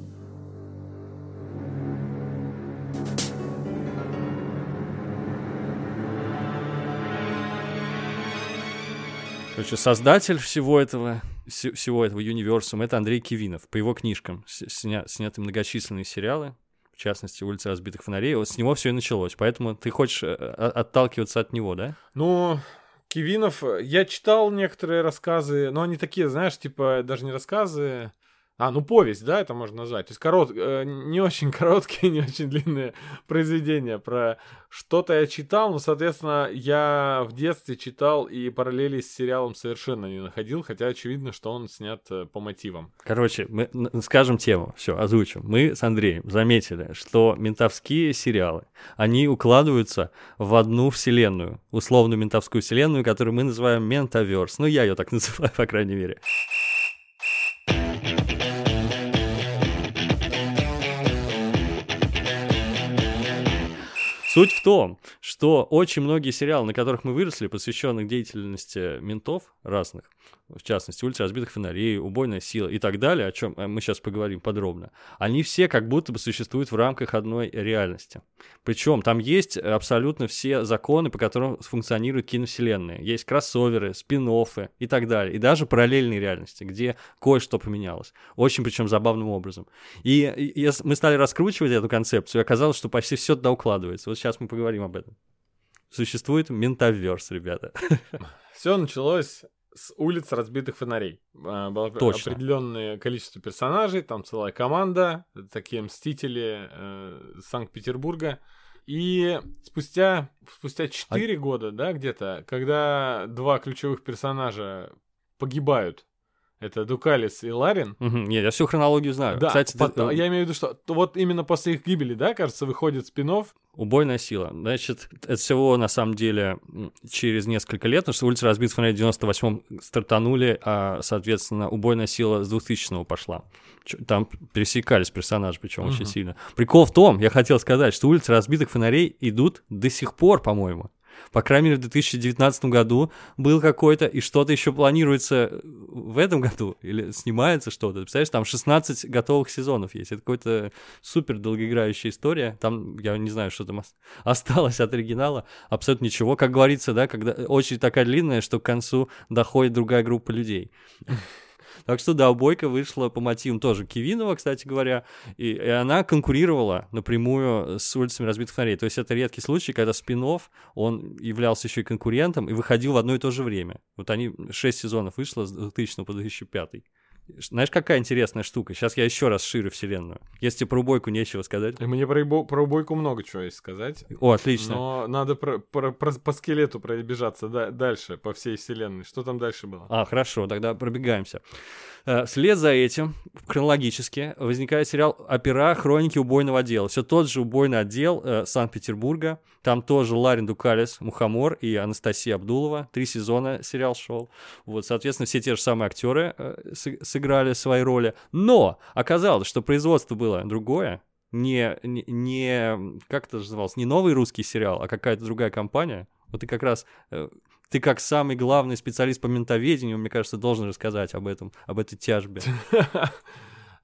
Короче, 9.57 9.79
создатель 9.79 10.37
всего 10.37 10.79
этого, 10.79 11.23
всего 11.47 12.05
этого 12.05 12.19
универсума 12.19 12.85
это 12.85 12.99
Андрей 12.99 13.21
Кивинов. 13.21 13.67
По 13.71 13.79
его 13.79 13.95
книжкам 13.95 14.45
сня, 14.47 15.05
сняты 15.07 15.41
многочисленные 15.41 16.05
сериалы, 16.05 16.55
в 16.93 16.99
частности, 16.99 17.43
«Улица 17.43 17.71
разбитых 17.71 18.03
фонарей». 18.03 18.35
Вот 18.35 18.51
с 18.51 18.59
него 18.59 18.75
все 18.75 18.91
и 18.91 18.93
началось. 18.93 19.35
Поэтому 19.35 19.75
ты 19.75 19.89
хочешь 19.89 20.23
э, 20.23 20.35
отталкиваться 20.35 21.41
от 21.41 21.55
него, 21.55 21.75
да? 21.75 21.97
Ну, 22.13 22.61
Кивинов, 23.09 23.63
я 23.81 24.05
читал 24.05 24.51
некоторые 24.51 25.03
рассказы, 25.03 25.71
но 25.71 25.83
они 25.83 25.97
такие, 25.97 26.29
знаешь, 26.29 26.59
типа, 26.59 27.03
даже 27.05 27.25
не 27.25 27.33
рассказы, 27.33 28.13
а, 28.59 28.71
ну 28.71 28.83
повесть, 28.83 29.25
да, 29.25 29.41
это 29.41 29.53
можно 29.53 29.79
назвать. 29.79 30.07
То 30.07 30.13
есть 30.13 30.21
корот, 30.21 30.51
э, 30.55 30.85
не 30.85 31.21
очень 31.21 31.53
короткие, 31.53 32.11
не 32.11 32.21
очень 32.21 32.49
длинные 32.49 32.95
произведения 33.27 33.99
про 33.99 34.39
что-то 34.69 35.15
я 35.15 35.27
читал, 35.27 35.71
но, 35.71 35.79
соответственно, 35.79 36.51
я 36.53 37.25
в 37.29 37.33
детстве 37.33 37.77
читал 37.77 38.25
и 38.25 38.51
параллели 38.51 39.01
с 39.01 39.15
сериалом 39.15 39.55
совершенно 39.55 40.07
не 40.07 40.21
находил, 40.21 40.63
хотя 40.63 40.87
очевидно, 40.87 41.33
что 41.33 41.53
он 41.53 41.69
снят 41.69 42.03
э, 42.11 42.27
по 42.27 42.41
мотивам. 42.41 42.93
Короче, 43.03 43.47
мы 43.49 43.71
скажем 44.03 44.39
тему, 44.39 44.75
все, 44.77 44.97
озвучим. 44.97 45.43
Мы 45.45 45.75
с 45.75 45.83
Андреем 45.83 46.29
заметили, 46.29 46.93
что 46.93 47.35
ментовские 47.39 48.13
сериалы, 48.13 48.65
они 48.97 49.29
укладываются 49.29 50.11
в 50.39 50.55
одну 50.55 50.91
вселенную, 50.91 51.61
условную 51.71 52.19
ментовскую 52.19 52.63
вселенную, 52.63 53.05
которую 53.05 53.35
мы 53.35 53.45
называем 53.45 53.85
ментаверс. 53.85 54.59
Ну, 54.59 54.67
я 54.67 54.83
ее 54.85 54.95
так 54.95 55.13
называю, 55.13 55.53
по 55.57 55.67
крайней 55.67 55.95
мере. 55.95 56.21
Суть 64.37 64.53
в 64.53 64.63
том, 64.63 64.99
что 65.23 65.65
очень 65.65 66.03
многие 66.03 66.31
сериалы, 66.31 66.67
на 66.67 66.75
которых 66.75 67.05
мы 67.05 67.15
выросли, 67.15 67.47
посвященных 67.47 68.07
деятельности 68.07 69.01
ментов 69.01 69.55
разных, 69.63 70.11
в 70.49 70.63
частности, 70.63 71.05
улица 71.05 71.25
разбитых 71.25 71.51
фонарей, 71.51 71.99
убойная 71.99 72.41
сила 72.41 72.69
и 72.69 72.79
так 72.79 72.99
далее, 72.99 73.27
о 73.27 73.33
чем 73.33 73.55
э, 73.57 73.67
мы 73.67 73.81
сейчас 73.81 73.99
поговорим 73.99 74.41
подробно, 74.41 74.93
они 75.19 75.43
все 75.43 75.69
как 75.69 75.89
будто 75.89 76.13
бы 76.13 76.19
существуют 76.19 76.71
в 76.71 76.77
рамках 76.77 77.15
одной 77.15 77.51
реальности. 77.51 78.23
Причем 78.63 79.03
там 79.03 79.19
есть 79.19 79.57
абсолютно 79.57 80.29
все 80.29 80.65
законы, 80.65 81.11
по 81.11 81.19
которым 81.19 81.59
функционируют 81.59 82.27
киновселенные. 82.27 83.05
Есть 83.05 83.25
кроссоверы, 83.25 83.93
спин 83.95 84.27
и 84.79 84.87
так 84.87 85.07
далее. 85.09 85.35
И 85.35 85.39
даже 85.39 85.67
параллельные 85.67 86.19
реальности, 86.19 86.65
где 86.65 86.97
кое-что 87.21 87.59
поменялось. 87.59 88.13
Очень 88.35 88.65
причем 88.65 88.89
забавным 88.89 89.29
образом. 89.29 89.67
И, 90.03 90.23
и 90.23 90.71
мы 90.83 90.97
стали 90.97 91.15
раскручивать 91.15 91.71
эту 91.71 91.89
концепцию, 91.89 92.41
и 92.41 92.43
оказалось, 92.43 92.77
что 92.77 92.89
почти 92.89 93.15
все 93.17 93.37
туда 93.37 93.51
укладывается. 93.51 94.11
Вот 94.11 94.19
сейчас 94.19 94.41
мы 94.41 94.49
поговорим 94.49 94.83
об 94.83 94.97
этом. 94.97 95.17
Существует 95.91 96.51
ментаверс, 96.51 97.31
ребята. 97.31 97.73
Все 98.53 98.77
началось 98.77 99.45
с 99.77 99.93
улиц 99.97 100.33
разбитых 100.33 100.77
фонарей. 100.77 101.21
А, 101.45 101.71
было 101.71 101.91
Точно. 101.91 102.33
определенное 102.33 102.99
количество 102.99 103.41
персонажей, 103.41 104.03
там 104.03 104.25
целая 104.25 104.53
команда, 104.53 105.27
такие 105.53 105.83
мстители 105.83 106.69
э, 106.71 107.41
Санкт-Петербурга. 107.45 108.41
И 108.87 109.39
спустя, 109.63 110.31
спустя 110.49 110.89
4 110.89 111.35
а... 111.37 111.39
года, 111.39 111.71
да, 111.73 111.93
где-то, 111.93 112.45
когда 112.47 113.27
два 113.29 113.59
ключевых 113.59 114.05
персонажа 114.05 114.93
погибают 115.39 116.07
это 116.67 116.85
Дукалис 116.85 117.43
и 117.43 117.51
Ларин. 117.51 117.97
Угу, 118.01 118.17
нет, 118.19 118.45
я 118.45 118.51
всю 118.51 118.67
хронологию 118.67 119.15
знаю. 119.15 119.39
Да, 119.39 119.49
Кстати, 119.49 119.77
по- 119.77 119.89
ты... 119.89 120.03
я 120.15 120.27
имею 120.29 120.45
в 120.45 120.49
виду, 120.49 120.55
что 120.55 120.77
вот 120.89 121.17
именно 121.17 121.45
после 121.45 121.75
их 121.75 121.87
гибели, 121.87 122.15
да, 122.15 122.35
кажется, 122.35 122.67
выходит 122.67 123.07
спинов. 123.07 123.55
Убойная 123.75 124.19
сила. 124.19 124.51
Значит, 124.53 125.09
это 125.25 125.37
всего 125.37 125.77
на 125.77 125.89
самом 125.89 126.15
деле 126.15 126.59
через 127.11 127.47
несколько 127.47 127.89
лет, 127.89 128.03
потому 128.03 128.15
что 128.15 128.27
улица 128.27 128.47
разбит 128.47 128.73
в 128.73 128.79
98-м 128.79 129.63
стартанули, 129.81 130.59
а, 130.63 131.01
соответственно, 131.03 131.69
убойная 131.69 132.07
сила 132.07 132.43
с 132.43 132.53
2000-го 132.53 133.05
пошла. 133.05 133.45
Там 134.07 134.29
пересекались 134.53 135.11
персонажи, 135.11 135.59
причем 135.61 135.85
угу. 135.85 135.93
очень 135.93 136.07
сильно. 136.07 136.37
Прикол 136.57 136.87
в 136.87 136.93
том, 136.93 137.19
я 137.19 137.31
хотел 137.31 137.61
сказать, 137.61 137.95
что 137.95 138.09
улицы 138.09 138.33
разбитых 138.33 138.71
фонарей 138.71 139.17
идут 139.21 139.63
до 139.69 139.91
сих 139.91 140.15
пор, 140.15 140.43
по-моему. 140.43 140.91
По 141.33 141.43
крайней 141.43 141.71
мере, 141.71 141.77
в 141.77 141.81
2019 141.81 142.65
году 142.67 143.13
был 143.37 143.61
какой-то, 143.61 144.07
и 144.07 144.21
что-то 144.21 144.53
еще 144.53 144.73
планируется 144.73 145.61
в 145.63 146.19
этом 146.19 146.41
году, 146.41 146.77
или 146.83 147.11
снимается 147.11 147.71
что-то. 147.71 148.01
Представляешь, 148.01 148.31
там 148.31 148.45
16 148.45 149.09
готовых 149.11 149.51
сезонов 149.51 149.95
есть. 149.95 150.13
Это 150.13 150.23
какая-то 150.23 150.73
супер 151.03 151.39
долгоиграющая 151.39 152.11
история. 152.11 152.57
Там, 152.61 152.99
я 152.99 153.17
не 153.19 153.31
знаю, 153.31 153.51
что 153.51 153.65
там 153.65 153.83
осталось 154.25 154.81
от 154.81 154.93
оригинала. 154.95 155.47
Абсолютно 155.69 156.07
ничего. 156.07 156.37
Как 156.37 156.51
говорится, 156.51 156.93
да, 156.93 157.07
когда 157.07 157.33
очередь 157.33 157.81
такая 157.81 158.05
длинная, 158.05 158.41
что 158.41 158.61
к 158.61 158.65
концу 158.65 159.09
доходит 159.29 159.73
другая 159.73 160.03
группа 160.03 160.31
людей. 160.31 160.71
Так 161.87 162.01
что 162.01 162.15
да, 162.15 162.33
Бойко 162.33 162.69
вышла 162.69 163.09
по 163.09 163.21
мотивам 163.21 163.61
тоже 163.61 163.87
Кивинова, 163.87 164.35
кстати 164.35 164.67
говоря, 164.67 165.05
и, 165.37 165.53
и 165.53 165.69
она 165.69 166.03
конкурировала 166.03 166.89
напрямую 166.93 167.79
с 167.79 167.95
улицами 167.97 168.27
разбитых 168.27 168.55
фонарей. 168.55 168.77
То 168.77 168.85
есть 168.85 168.99
это 168.99 169.15
редкий 169.15 169.41
случай, 169.41 169.73
когда 169.73 169.93
спин 169.93 170.17
он 170.75 171.17
являлся 171.19 171.69
еще 171.69 171.83
и 171.83 171.85
конкурентом 171.85 172.49
и 172.49 172.55
выходил 172.55 172.95
в 172.95 172.97
одно 172.97 173.15
и 173.15 173.19
то 173.19 173.31
же 173.31 173.43
время. 173.43 173.81
Вот 173.97 174.11
они, 174.11 174.33
шесть 174.51 174.81
сезонов 174.81 175.19
вышло 175.19 175.45
с 175.45 175.53
2000 175.53 176.05
по 176.05 176.13
2005. 176.13 176.83
Знаешь, 177.39 177.71
какая 177.71 177.99
интересная 177.99 178.43
штука? 178.43 178.75
Сейчас 178.75 178.97
я 178.97 179.05
еще 179.05 179.29
раз 179.29 179.43
шире 179.43 179.71
вселенную. 179.71 180.21
Если 180.41 180.65
про 180.65 180.81
убойку 180.81 181.11
нечего 181.11 181.43
сказать. 181.43 181.81
Мне 181.81 182.07
про, 182.07 182.23
убо- 182.23 182.45
про 182.45 182.63
убойку 182.63 182.95
много 182.95 183.23
чего 183.25 183.43
есть 183.43 183.57
сказать. 183.57 184.05
О, 184.21 184.33
отлично. 184.33 184.75
Но 184.75 185.07
надо 185.09 185.35
про, 185.35 185.59
про, 185.59 185.93
про, 185.93 186.13
по 186.13 186.33
скелету 186.33 186.79
пробежаться 186.79 187.49
да, 187.49 187.71
дальше, 187.71 188.17
по 188.17 188.33
всей 188.33 188.57
вселенной. 188.57 189.05
Что 189.05 189.23
там 189.23 189.39
дальше 189.39 189.67
было? 189.67 189.87
А, 189.89 190.05
хорошо, 190.05 190.47
тогда 190.47 190.75
пробегаемся. 190.75 191.43
Э, 192.07 192.25
вслед 192.25 192.57
за 192.57 192.71
этим, 192.71 193.15
хронологически, 193.49 194.35
возникает 194.39 194.87
сериал 194.87 195.17
«Опера. 195.29 195.75
Хроники 195.75 196.19
убойного 196.19 196.61
отдела». 196.61 196.89
Все 196.89 197.03
тот 197.03 197.29
же 197.29 197.41
убойный 197.41 197.81
отдел 197.81 198.23
э, 198.25 198.47
Санкт-Петербурга. 198.47 199.41
Там 199.63 199.83
тоже 199.83 200.15
Ларин 200.15 200.47
Дукалис, 200.47 201.01
Мухомор 201.01 201.55
и 201.55 201.75
Анастасия 201.75 202.37
Абдулова. 202.37 202.89
Три 202.93 203.05
сезона 203.05 203.65
сериал 203.65 203.97
шел. 203.97 204.31
Вот, 204.65 204.87
соответственно, 204.87 205.27
все 205.27 205.41
те 205.41 205.57
же 205.57 205.61
самые 205.61 205.87
актеры 205.87 206.35
э, 206.39 206.63
сыграли 207.17 207.55
свои 207.55 207.83
роли. 207.83 208.15
Но 208.33 208.79
оказалось, 208.95 209.49
что 209.49 209.63
производство 209.63 210.15
было 210.15 210.45
другое. 210.45 211.03
Не, 211.33 211.79
не, 211.83 212.05
не 212.07 212.99
как 213.09 213.27
это 213.27 213.39
называлось, 213.39 213.77
не 213.77 213.85
новый 213.85 214.13
русский 214.13 214.43
сериал, 214.43 214.83
а 214.83 214.89
какая-то 214.89 215.25
другая 215.25 215.51
компания. 215.51 216.07
Вот 216.29 216.43
и 216.45 216.47
как 216.47 216.63
раз 216.63 216.87
э, 217.11 217.29
ты 217.71 217.81
как 217.81 218.01
самый 218.01 218.37
главный 218.37 218.77
специалист 218.77 219.21
по 219.21 219.27
ментоведению, 219.27 219.99
мне 219.99 220.11
кажется, 220.11 220.37
должен 220.37 220.69
рассказать 220.69 221.15
об 221.15 221.27
этом, 221.27 221.53
об 221.67 221.79
этой 221.79 221.97
тяжбе. 221.97 222.43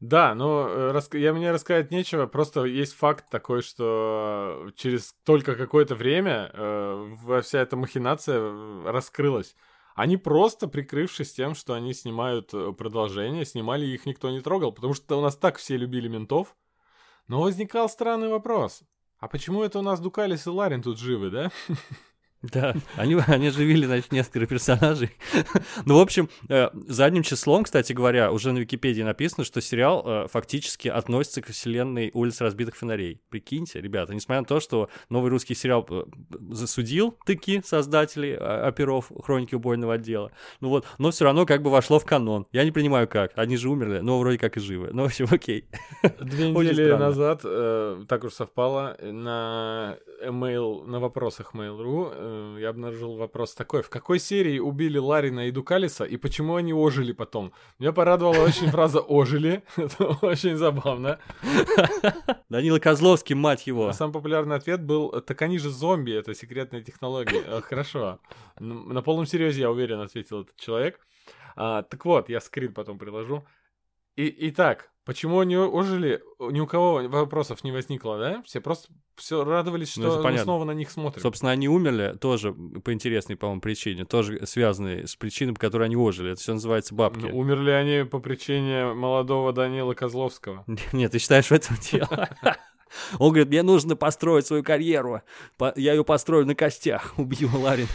Да, 0.00 0.34
но 0.34 0.66
э, 0.68 1.00
я 1.12 1.32
мне 1.32 1.52
рассказать 1.52 1.92
нечего, 1.92 2.26
просто 2.26 2.64
есть 2.64 2.92
факт 2.92 3.26
такой, 3.30 3.62
что 3.62 4.68
через 4.74 5.14
только 5.24 5.54
какое-то 5.54 5.94
время 5.94 6.50
э, 6.52 7.40
вся 7.40 7.60
эта 7.60 7.76
махинация 7.76 8.40
э, 8.40 8.82
раскрылась. 8.90 9.54
Они 9.94 10.16
просто, 10.16 10.68
прикрывшись 10.68 11.32
тем, 11.32 11.54
что 11.54 11.74
они 11.74 11.92
снимают 11.92 12.50
продолжение, 12.76 13.44
снимали 13.44 13.86
их 13.86 14.06
никто 14.06 14.30
не 14.30 14.40
трогал, 14.40 14.72
потому 14.72 14.94
что 14.94 15.18
у 15.18 15.20
нас 15.22 15.36
так 15.36 15.58
все 15.58 15.76
любили 15.76 16.08
ментов. 16.08 16.56
Но 17.28 17.42
возникал 17.42 17.88
странный 17.88 18.28
вопрос. 18.28 18.82
А 19.18 19.28
почему 19.28 19.62
это 19.62 19.78
у 19.78 19.82
нас 19.82 20.00
Дукалис 20.00 20.46
и 20.46 20.50
Ларин 20.50 20.82
тут 20.82 20.98
живы, 20.98 21.30
да? 21.30 21.52
Да, 22.42 22.74
они, 22.96 23.16
они 23.28 23.48
оживили, 23.48 23.86
значит, 23.86 24.10
несколько 24.10 24.46
персонажей. 24.46 25.10
ну, 25.86 25.98
в 25.98 26.00
общем, 26.00 26.28
э, 26.48 26.70
задним 26.88 27.22
числом, 27.22 27.62
кстати 27.62 27.92
говоря, 27.92 28.32
уже 28.32 28.52
на 28.52 28.58
Википедии 28.58 29.02
написано, 29.02 29.44
что 29.44 29.60
сериал 29.60 30.02
э, 30.04 30.26
фактически 30.28 30.88
относится 30.88 31.40
к 31.40 31.46
вселенной 31.46 32.10
«Улиц 32.14 32.40
разбитых 32.40 32.74
фонарей». 32.74 33.20
Прикиньте, 33.28 33.80
ребята, 33.80 34.12
несмотря 34.12 34.40
на 34.40 34.46
то, 34.46 34.58
что 34.58 34.90
новый 35.08 35.30
русский 35.30 35.54
сериал 35.54 35.86
э, 35.88 36.04
засудил 36.50 37.16
таки 37.24 37.62
создателей 37.64 38.32
э, 38.32 38.36
оперов 38.38 39.12
«Хроники 39.22 39.54
убойного 39.54 39.94
отдела», 39.94 40.32
ну 40.60 40.68
вот, 40.68 40.84
но 40.98 41.12
все 41.12 41.24
равно 41.24 41.46
как 41.46 41.62
бы 41.62 41.70
вошло 41.70 42.00
в 42.00 42.04
канон. 42.04 42.46
Я 42.50 42.64
не 42.64 42.72
понимаю, 42.72 43.06
как. 43.06 43.32
Они 43.36 43.56
же 43.56 43.68
умерли, 43.68 44.00
но 44.00 44.18
вроде 44.18 44.38
как 44.38 44.56
и 44.56 44.60
живы. 44.60 44.90
Ну, 44.92 45.02
в 45.02 45.06
общем, 45.06 45.28
окей. 45.30 45.66
Две 46.20 46.50
недели 46.50 46.92
назад, 46.92 47.42
э, 47.44 48.04
так 48.08 48.24
уж 48.24 48.32
совпало, 48.32 48.96
на 49.00 49.96
email, 50.24 50.84
на 50.86 50.98
вопросах 50.98 51.54
Mail.ru 51.54 52.31
э, 52.32 52.60
я 52.60 52.70
обнаружил 52.70 53.16
вопрос 53.16 53.54
такой. 53.54 53.82
В 53.82 53.90
какой 53.90 54.18
серии 54.18 54.58
убили 54.58 54.98
Ларина 54.98 55.48
и 55.48 55.50
Дукалиса, 55.50 56.04
и 56.04 56.16
почему 56.16 56.56
они 56.56 56.72
ожили 56.72 57.12
потом? 57.12 57.52
Меня 57.78 57.92
порадовала 57.92 58.44
очень 58.44 58.70
фраза 58.70 59.00
«ожили». 59.00 59.62
Это 59.76 60.04
очень 60.22 60.56
забавно. 60.56 61.18
Данила 62.48 62.78
Козловский, 62.78 63.34
мать 63.34 63.66
его. 63.66 63.88
А 63.88 63.92
самый 63.92 64.12
популярный 64.12 64.56
ответ 64.56 64.82
был 64.82 65.10
«так 65.20 65.42
они 65.42 65.58
же 65.58 65.70
зомби, 65.70 66.12
это 66.12 66.34
секретная 66.34 66.82
технология». 66.82 67.42
Э, 67.46 67.60
хорошо. 67.60 68.20
На 68.58 69.02
полном 69.02 69.26
серьезе, 69.26 69.62
я 69.62 69.70
уверен, 69.70 70.00
ответил 70.00 70.42
этот 70.42 70.56
человек. 70.56 71.00
А, 71.56 71.82
так 71.82 72.04
вот, 72.04 72.28
я 72.28 72.40
скрин 72.40 72.72
потом 72.72 72.98
приложу. 72.98 73.44
И, 74.16 74.48
итак, 74.50 74.91
почему 75.04 75.40
они 75.40 75.56
ожили, 75.56 76.22
ни 76.38 76.60
у 76.60 76.66
кого 76.66 77.02
вопросов 77.08 77.64
не 77.64 77.72
возникло, 77.72 78.18
да? 78.18 78.42
Все 78.42 78.60
просто 78.60 78.92
все 79.16 79.44
радовались, 79.44 79.96
ну, 79.96 80.10
что 80.10 80.22
ну, 80.22 80.30
мы 80.30 80.38
снова 80.38 80.64
на 80.64 80.72
них 80.72 80.90
смотрим. 80.90 81.22
Собственно, 81.22 81.52
они 81.52 81.68
умерли 81.68 82.16
тоже 82.20 82.52
по 82.52 82.92
интересной, 82.92 83.36
по-моему, 83.36 83.60
причине, 83.60 84.04
тоже 84.04 84.44
связанной 84.46 85.06
с 85.06 85.16
причиной, 85.16 85.52
по 85.52 85.60
которой 85.60 85.84
они 85.84 85.96
ожили. 85.96 86.32
Это 86.32 86.40
все 86.40 86.54
называется 86.54 86.94
бабки. 86.94 87.26
Ну, 87.26 87.38
умерли 87.38 87.70
они 87.70 88.04
по 88.04 88.20
причине 88.20 88.92
молодого 88.94 89.52
Данила 89.52 89.94
Козловского. 89.94 90.64
Нет, 90.92 91.12
ты 91.12 91.18
считаешь 91.18 91.46
в 91.46 91.52
этом 91.52 91.76
дело? 91.90 92.28
Он 93.18 93.28
говорит, 93.28 93.48
мне 93.48 93.62
нужно 93.62 93.96
построить 93.96 94.46
свою 94.46 94.62
карьеру. 94.62 95.22
Я 95.76 95.92
ее 95.92 96.04
построю 96.04 96.46
на 96.46 96.54
костях, 96.54 97.14
убью 97.18 97.50
Ларина. 97.54 97.88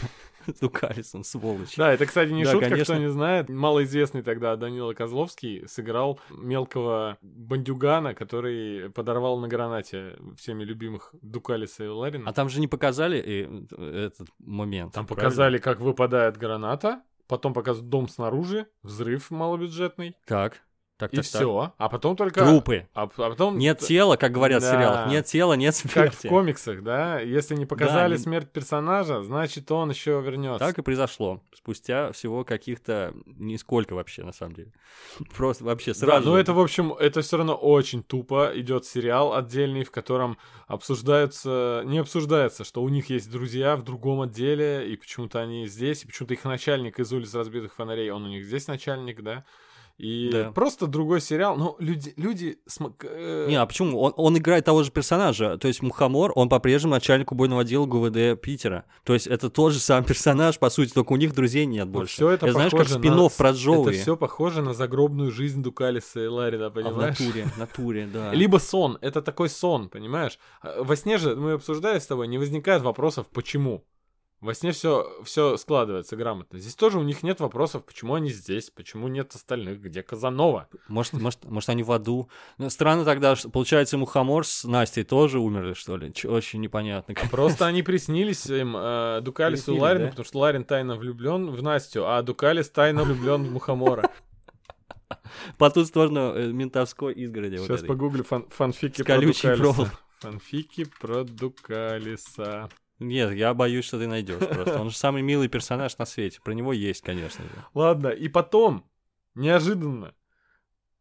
с 0.56 0.60
Дукалисом, 0.60 1.24
сволочь. 1.24 1.76
Да, 1.76 1.92
это, 1.92 2.06
кстати, 2.06 2.30
не 2.30 2.44
да, 2.44 2.52
шутка, 2.52 2.70
конечно. 2.70 2.94
кто 2.94 3.02
не 3.02 3.10
знает. 3.10 3.48
Малоизвестный 3.48 4.22
тогда 4.22 4.56
Данила 4.56 4.94
Козловский 4.94 5.66
сыграл 5.68 6.20
мелкого 6.30 7.18
бандюгана, 7.22 8.14
который 8.14 8.90
подорвал 8.90 9.38
на 9.38 9.48
гранате 9.48 10.16
всеми 10.36 10.64
любимых 10.64 11.14
Дукалиса 11.22 11.84
и 11.84 11.88
Ларина. 11.88 12.28
А 12.28 12.32
там 12.32 12.48
же 12.48 12.60
не 12.60 12.68
показали 12.68 13.18
и 13.18 13.66
э, 13.76 14.06
этот 14.06 14.28
момент. 14.38 14.92
Там 14.94 15.06
правильно? 15.06 15.28
показали, 15.28 15.58
как 15.58 15.80
выпадает 15.80 16.36
граната, 16.36 17.02
потом 17.26 17.52
показывают 17.52 17.90
дом 17.90 18.08
снаружи, 18.08 18.66
взрыв 18.82 19.30
малобюджетный. 19.30 20.16
Так. 20.26 20.62
Так, 20.98 21.12
и 21.12 21.16
так, 21.16 21.24
все. 21.24 21.62
Так. 21.62 21.74
А 21.78 21.88
потом 21.88 22.16
только... 22.16 22.44
Трупы. 22.44 22.88
А, 22.92 23.04
а 23.04 23.06
потом... 23.06 23.56
Нет 23.56 23.78
тела, 23.78 24.16
как 24.16 24.32
говорят 24.32 24.62
да. 24.62 24.68
в 24.68 24.74
сериалах. 24.74 25.10
Нет 25.12 25.26
тела, 25.26 25.52
нет 25.52 25.76
смерти. 25.76 25.94
Как 25.94 26.12
в 26.12 26.28
комиксах, 26.28 26.82
да? 26.82 27.20
Если 27.20 27.54
не 27.54 27.66
показали 27.66 28.16
да, 28.16 28.22
смерть 28.22 28.50
персонажа, 28.50 29.22
значит, 29.22 29.70
он 29.70 29.90
еще 29.90 30.20
вернется. 30.20 30.58
Так 30.58 30.76
и 30.76 30.82
произошло. 30.82 31.40
Спустя 31.54 32.10
всего 32.10 32.42
каких-то... 32.42 33.14
Нисколько 33.26 33.94
вообще, 33.94 34.24
на 34.24 34.32
самом 34.32 34.54
деле. 34.54 34.72
Просто 35.36 35.62
вообще 35.62 35.94
сразу. 35.94 36.24
Да, 36.24 36.30
но 36.30 36.36
это, 36.36 36.52
в 36.52 36.58
общем, 36.58 36.92
это 36.92 37.22
все 37.22 37.36
равно 37.36 37.54
очень 37.54 38.02
тупо. 38.02 38.50
Идет 38.56 38.84
сериал 38.84 39.34
отдельный, 39.34 39.84
в 39.84 39.92
котором 39.92 40.36
обсуждаются... 40.66 41.82
Не 41.84 41.98
обсуждается, 41.98 42.64
что 42.64 42.82
у 42.82 42.88
них 42.88 43.08
есть 43.08 43.30
друзья 43.30 43.76
в 43.76 43.84
другом 43.84 44.22
отделе, 44.22 44.92
и 44.92 44.96
почему-то 44.96 45.40
они 45.40 45.68
здесь, 45.68 46.02
и 46.02 46.08
почему-то 46.08 46.34
их 46.34 46.44
начальник 46.44 46.98
из 46.98 47.12
улиц 47.12 47.32
разбитых 47.34 47.72
фонарей, 47.72 48.10
он 48.10 48.24
у 48.24 48.28
них 48.28 48.44
здесь 48.44 48.66
начальник, 48.66 49.22
да? 49.22 49.44
И 49.98 50.30
да. 50.32 50.52
просто 50.52 50.86
другой 50.86 51.20
сериал. 51.20 51.56
Но 51.56 51.74
люди... 51.80 52.14
люди 52.16 52.60
см... 52.66 52.94
Э, 53.10 53.46
Не, 53.48 53.56
а 53.56 53.66
почему? 53.66 54.00
Он, 54.00 54.14
он 54.16 54.38
играет 54.38 54.64
того 54.64 54.84
же 54.84 54.92
персонажа. 54.92 55.58
То 55.58 55.66
есть 55.66 55.82
Мухомор, 55.82 56.32
он 56.36 56.48
по-прежнему 56.48 56.94
начальник 56.94 57.32
убойного 57.32 57.62
отдела 57.62 57.84
ГУВД 57.84 58.40
Питера. 58.40 58.84
То 59.02 59.14
есть 59.14 59.26
это 59.26 59.50
тот 59.50 59.72
же 59.72 59.80
сам 59.80 60.04
персонаж, 60.06 60.58
по 60.60 60.70
сути, 60.70 60.92
только 60.92 61.12
у 61.12 61.16
них 61.16 61.34
друзей 61.34 61.66
нет 61.66 61.88
больше. 61.88 62.14
Все 62.14 62.30
это, 62.30 62.46
это 62.46 62.52
знаешь, 62.52 62.70
как 62.70 62.88
спин 62.88 63.16
на... 63.16 63.28
про 63.28 63.50
Джоуи. 63.50 63.90
Это 63.90 64.02
все 64.02 64.16
похоже 64.16 64.62
на 64.62 64.72
загробную 64.72 65.32
жизнь 65.32 65.62
Дукалиса 65.64 66.22
и 66.22 66.26
Ларина, 66.28 66.70
понимаешь? 66.70 67.16
А 67.18 67.22
в 67.22 67.26
натуре, 67.26 67.48
натуре, 67.58 68.08
да. 68.12 68.32
Либо 68.32 68.58
сон. 68.58 68.98
Это 69.00 69.20
такой 69.20 69.48
сон, 69.48 69.88
понимаешь? 69.88 70.38
А, 70.62 70.84
во 70.84 70.94
сне 70.94 71.18
же, 71.18 71.34
мы 71.34 71.52
обсуждали 71.52 71.98
с 71.98 72.06
тобой, 72.06 72.28
не 72.28 72.38
возникает 72.38 72.82
вопросов, 72.82 73.26
почему. 73.32 73.84
Во 74.40 74.54
сне 74.54 74.70
все, 74.70 75.20
все 75.24 75.56
складывается 75.56 76.14
грамотно. 76.14 76.60
Здесь 76.60 76.76
тоже 76.76 76.98
у 76.98 77.02
них 77.02 77.24
нет 77.24 77.40
вопросов, 77.40 77.84
почему 77.84 78.14
они 78.14 78.30
здесь, 78.30 78.70
почему 78.70 79.08
нет 79.08 79.34
остальных, 79.34 79.80
где 79.80 80.02
Казанова. 80.04 80.68
Может, 80.86 81.14
может, 81.14 81.44
может 81.44 81.68
они 81.70 81.82
в 81.82 81.90
аду. 81.90 82.30
Но 82.56 82.70
странно 82.70 83.04
тогда, 83.04 83.34
что, 83.34 83.50
получается, 83.50 83.98
Мухомор 83.98 84.46
с 84.46 84.62
Настей 84.62 85.02
тоже 85.02 85.40
умерли, 85.40 85.72
что 85.72 85.96
ли? 85.96 86.12
Ч- 86.14 86.28
очень 86.28 86.60
непонятно. 86.60 87.14
А 87.20 87.28
просто 87.28 87.66
они 87.66 87.82
приснились 87.82 88.46
им 88.46 88.76
э, 88.76 89.20
Дукалису 89.22 89.74
и 89.74 89.78
Ларину, 89.78 90.04
да? 90.04 90.10
потому 90.10 90.24
что 90.24 90.38
Ларин 90.38 90.64
тайно 90.64 90.94
влюблен 90.94 91.50
в 91.50 91.60
Настю, 91.60 92.06
а 92.08 92.22
Дукалис 92.22 92.70
тайно 92.70 93.02
влюблен 93.02 93.42
в 93.44 93.50
Мухомора. 93.50 94.08
По 95.58 95.68
ту 95.70 95.84
сторону 95.84 96.34
э, 96.34 96.52
ментовской 96.52 97.12
изгороди. 97.14 97.56
Сейчас 97.56 97.82
погуглю 97.82 98.22
фанфики 98.24 99.02
про 99.02 99.20
Дукалиса. 99.20 99.90
Фанфики 100.20 100.86
про 101.00 101.24
Дукалиса. 101.24 102.68
Нет, 102.98 103.32
я 103.32 103.54
боюсь, 103.54 103.84
что 103.84 103.98
ты 103.98 104.06
найдешь 104.06 104.38
просто. 104.38 104.80
Он 104.80 104.90
же 104.90 104.96
самый 104.96 105.22
милый 105.22 105.48
персонаж 105.48 105.96
на 105.98 106.04
свете. 106.04 106.40
Про 106.42 106.52
него 106.52 106.72
есть, 106.72 107.02
конечно 107.02 107.44
же. 107.44 107.50
Ладно, 107.74 108.08
и 108.08 108.28
потом, 108.28 108.84
неожиданно, 109.34 110.14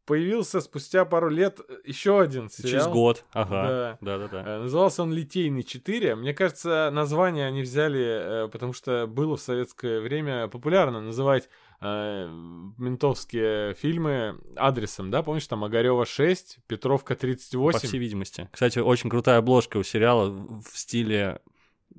появился 0.07 0.61
спустя 0.61 1.05
пару 1.05 1.29
лет 1.29 1.59
еще 1.83 2.19
один 2.19 2.49
сериал. 2.49 2.71
Через 2.71 2.87
год, 2.87 3.25
ага. 3.33 3.97
Да, 4.01 4.17
да, 4.17 4.27
да. 4.27 4.43
да. 4.43 4.59
Назывался 4.59 5.03
он 5.03 5.11
«Литейный 5.11 5.61
4». 5.61 6.15
Мне 6.15 6.33
кажется, 6.33 6.89
название 6.91 7.45
они 7.45 7.61
взяли, 7.61 8.45
э, 8.45 8.47
потому 8.47 8.73
что 8.73 9.05
было 9.05 9.35
в 9.35 9.41
советское 9.41 9.99
время 9.99 10.47
популярно 10.47 11.01
называть 11.01 11.49
э, 11.81 12.27
ментовские 12.77 13.73
фильмы 13.73 14.39
адресом, 14.55 15.11
да? 15.11 15.23
Помнишь, 15.23 15.45
там 15.45 15.63
Огарева 15.65 16.05
6, 16.05 16.59
Петровка 16.67 17.15
38? 17.15 17.79
По 17.79 17.85
всей 17.85 17.99
видимости. 17.99 18.49
Кстати, 18.51 18.79
очень 18.79 19.09
крутая 19.09 19.39
обложка 19.39 19.77
у 19.77 19.83
сериала 19.83 20.29
в 20.29 20.77
стиле 20.77 21.41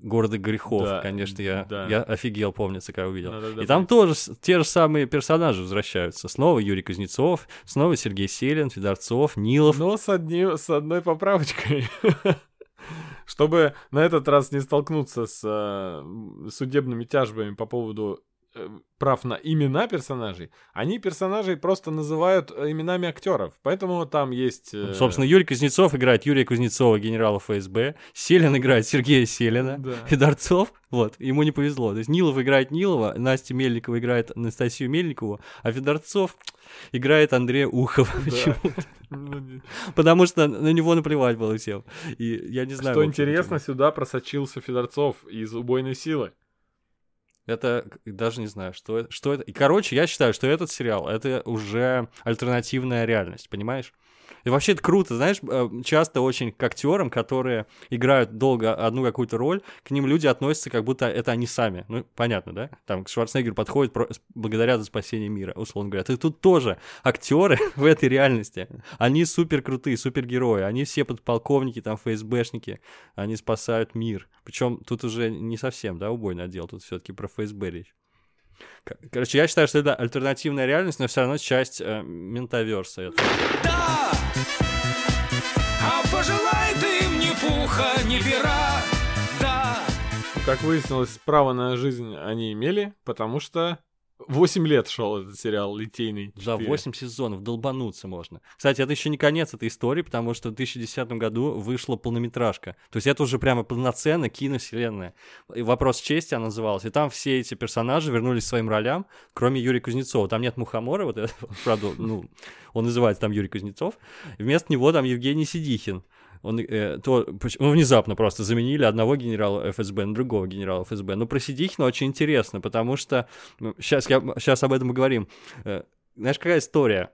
города 0.02 0.38
грехов, 0.38 0.85
да, 0.85 1.00
конечно, 1.00 1.43
я, 1.43 1.64
да. 1.69 1.87
я 1.88 2.02
офигел, 2.02 2.52
помнится, 2.52 2.93
когда 2.93 3.09
увидел. 3.09 3.33
Да, 3.33 3.50
да, 3.57 3.62
и 3.62 3.67
там 3.67 3.87
тоже 3.87 4.14
те 4.40 4.59
же 4.59 4.64
самые 4.64 5.07
персонажи 5.07 5.62
возвращаются. 5.62 6.28
Снова 6.28 6.59
Юрий 6.59 6.83
Кузнецов, 6.83 7.49
снова 7.64 7.97
Сергей 7.97 8.28
Селин, 8.28 8.71
Федорцов, 8.71 9.37
Нилов. 9.37 9.78
Но 9.78 9.97
с, 9.97 10.09
одни, 10.09 10.57
с 10.57 10.71
одной 10.71 11.02
поправочкой. 11.02 11.88
Чтобы 13.26 13.75
на 13.90 13.99
этот 14.00 14.26
раз 14.28 14.52
не 14.52 14.61
столкнуться 14.61 15.26
с 15.26 15.43
э, 15.45 16.49
судебными 16.50 17.05
тяжбами 17.05 17.55
по 17.55 17.67
поводу 17.67 18.25
прав 18.99 19.25
на 19.25 19.35
имена 19.35 19.87
персонажей, 19.87 20.50
они 20.73 20.99
персонажей 20.99 21.57
просто 21.57 21.91
называют 21.91 22.50
э, 22.50 22.71
именами 22.71 23.09
актеров. 23.09 23.55
Поэтому 23.62 24.05
там 24.07 24.31
есть... 24.31 24.75
Э... 24.75 24.93
Собственно, 24.95 25.25
Юрий 25.25 25.45
Кузнецов 25.45 25.95
играет 25.95 26.27
Юрия 26.27 26.45
Кузнецова, 26.45 26.99
генерала 26.99 27.38
ФСБ. 27.38 27.95
Селин 28.12 28.57
играет 28.57 28.87
Сергея 28.87 29.25
Селина. 29.27 29.79
Да. 29.79 29.93
Федорцов, 30.07 30.73
вот, 30.91 31.15
ему 31.19 31.43
не 31.43 31.53
повезло. 31.53 31.93
То 31.93 31.99
есть 31.99 32.11
Нилов 32.11 32.38
играет 32.38 32.71
Нилова, 32.71 33.15
Настя 33.17 33.55
Мельникова 33.55 33.99
играет 33.99 34.37
Анастасию 34.37 34.91
Мельникову, 34.91 35.41
а 35.62 35.73
Федорцов 35.73 36.37
играет 36.93 37.33
Андрея 37.33 37.69
Ухова. 37.69 38.09
Ну, 39.11 39.63
Потому 39.95 40.26
что 40.26 40.47
на 40.49 40.71
него 40.71 40.95
наплевать 40.95 41.39
было 41.39 41.56
всем. 41.56 41.82
И 42.19 42.26
я 42.50 42.67
не 42.67 42.75
знаю... 42.75 42.95
Что 42.95 43.04
интересно, 43.06 43.59
сюда 43.59 43.91
просочился 43.91 44.61
Федорцов 44.61 45.25
из 45.26 45.54
«Убойной 45.54 45.95
силы». 45.95 46.32
Это 47.49 47.87
даже 48.04 48.41
не 48.41 48.47
знаю, 48.47 48.75
что 48.75 48.99
это. 48.99 49.11
Что 49.11 49.32
это. 49.32 49.43
И, 49.43 49.52
короче, 49.52 49.97
я 49.97 50.06
считаю, 50.06 50.34
что 50.34 50.47
этот 50.47 50.71
сериал 50.71 51.08
это 51.08 51.41
уже 51.47 52.08
альтернативная 52.23 53.06
реальность, 53.06 53.49
понимаешь? 53.49 53.95
И 54.49 54.50
вообще 54.50 54.73
это 54.73 54.80
круто, 54.80 55.15
знаешь, 55.15 55.41
э, 55.43 55.69
часто 55.84 56.23
очень 56.23 56.52
к 56.52 56.63
актерам, 56.63 57.11
которые 57.11 57.67
играют 57.91 58.39
долго 58.39 58.75
одну 58.75 59.04
какую-то 59.04 59.37
роль, 59.37 59.61
к 59.82 59.91
ним 59.91 60.06
люди 60.06 60.26
относятся, 60.26 60.71
как 60.71 60.84
будто 60.84 61.06
это 61.06 61.32
они 61.32 61.47
сами. 61.47 61.84
Ну, 61.89 62.06
понятно, 62.17 62.54
да? 62.54 62.71
Там 62.87 63.04
к 63.04 63.11
Шварценеггеру 63.11 63.54
подходит 63.54 63.93
про... 63.93 64.08
благодаря 64.34 64.78
за 64.78 64.84
спасение 64.84 65.28
мира, 65.28 65.52
условно 65.52 65.91
говоря. 65.91 66.15
И 66.15 66.17
тут 66.17 66.41
тоже 66.41 66.78
актеры 67.04 67.58
в 67.76 67.84
этой 67.84 68.08
реальности, 68.08 68.69
они 68.97 69.26
супер 69.26 69.61
крутые, 69.61 69.99
супер 69.99 70.25
герои, 70.25 70.63
они 70.63 70.84
все 70.84 71.04
подполковники, 71.04 71.82
там, 71.82 71.99
ФСБшники, 71.99 72.80
они 73.17 73.37
спасают 73.37 73.95
мир. 73.95 74.28
Причем 74.45 74.78
тут 74.78 75.04
уже 75.04 75.30
не 75.30 75.58
совсем, 75.58 75.99
да, 75.99 76.11
убойный 76.11 76.45
отдел, 76.45 76.67
тут 76.69 76.82
все-таки 76.82 77.13
про 77.13 77.28
ФСБ 77.28 77.69
речь. 77.69 77.95
Короче, 79.13 79.37
я 79.37 79.47
считаю, 79.47 79.69
что 79.69 79.80
это 79.80 79.95
альтернативная 79.95 80.65
реальность, 80.65 81.00
но 81.00 81.06
все 81.06 81.21
равно 81.21 81.37
часть 81.37 81.82
э, 81.82 82.00
ментаверса. 82.02 83.02
Это. 83.02 83.23
Да! 83.63 84.27
Пожелай 86.10 86.75
ты 86.80 87.04
им 87.04 87.18
пуха, 87.40 88.02
ни 88.04 88.18
пера, 88.18 88.82
да! 89.40 89.76
Как 90.44 90.62
выяснилось, 90.62 91.18
право 91.25 91.52
на 91.52 91.76
жизнь 91.76 92.16
они 92.16 92.52
имели, 92.52 92.94
потому 93.04 93.40
что 93.40 93.78
8 94.26 94.67
лет 94.67 94.89
шел 94.89 95.19
этот 95.19 95.39
сериал 95.39 95.76
«Литейный 95.76 96.33
4». 96.37 96.43
За 96.43 96.57
8 96.57 96.93
сезонов 96.93 97.43
долбануться 97.43 98.09
можно. 98.09 98.41
Кстати, 98.57 98.83
это 98.83 98.91
еще 98.91 99.11
не 99.11 99.17
конец 99.17 99.54
этой 99.54 99.69
истории, 99.69 100.02
потому 100.02 100.35
что 100.35 100.50
в 100.50 100.54
2010 100.54 101.09
году 101.13 101.52
вышла 101.52 101.97
полнометражка. 101.97 102.76
То 102.91 102.97
есть 102.97 103.07
это 103.07 103.23
уже 103.23 103.39
прямо 103.39 103.63
полноценно 103.63 104.28
киновселенная. 104.28 105.15
И 105.54 105.63
«Вопрос 105.63 106.00
чести» 106.00 106.35
она 106.35 106.47
называлась. 106.47 106.85
И 106.85 106.91
там 106.91 107.11
все 107.11 107.39
эти 107.39 107.54
персонажи 107.54 108.11
вернулись 108.11 108.45
к 108.45 108.49
своим 108.49 108.69
ролям, 108.69 109.07
кроме 109.35 109.61
Юрия 109.61 109.81
Кузнецова. 109.81 110.28
Там 110.28 110.43
нет 110.43 110.57
Мухомора, 110.57 111.04
вот 111.04 111.17
это, 111.17 111.33
правда, 111.65 111.93
ну, 111.97 112.25
он 112.73 112.85
называется 112.85 113.21
там 113.21 113.31
Юрий 113.31 113.49
Кузнецов. 113.49 113.95
вместо 114.39 114.73
него 114.73 114.93
там 114.93 115.04
Евгений 115.04 115.45
Сидихин 115.45 116.02
он, 116.43 116.61
э, 116.61 116.99
то, 116.99 117.27
ну, 117.59 117.71
внезапно 117.71 118.17
просто 118.17 118.45
заменили 118.45 118.85
одного 118.85 119.17
генерала 119.17 119.71
ФСБ 119.73 120.07
на 120.07 120.15
другого 120.15 120.47
генерала 120.47 120.85
ФСБ. 120.85 121.17
Но 121.17 121.27
про 121.27 121.41
Сидихина 121.41 121.87
очень 121.87 122.07
интересно, 122.09 122.61
потому 122.61 122.97
что 122.97 123.29
ну, 123.61 123.75
сейчас, 123.79 124.09
я, 124.09 124.21
сейчас 124.39 124.63
об 124.63 124.73
этом 124.73 124.89
поговорим. 124.89 125.29
Э, 125.65 125.83
знаешь, 126.17 126.39
какая 126.39 126.59
история? 126.59 127.11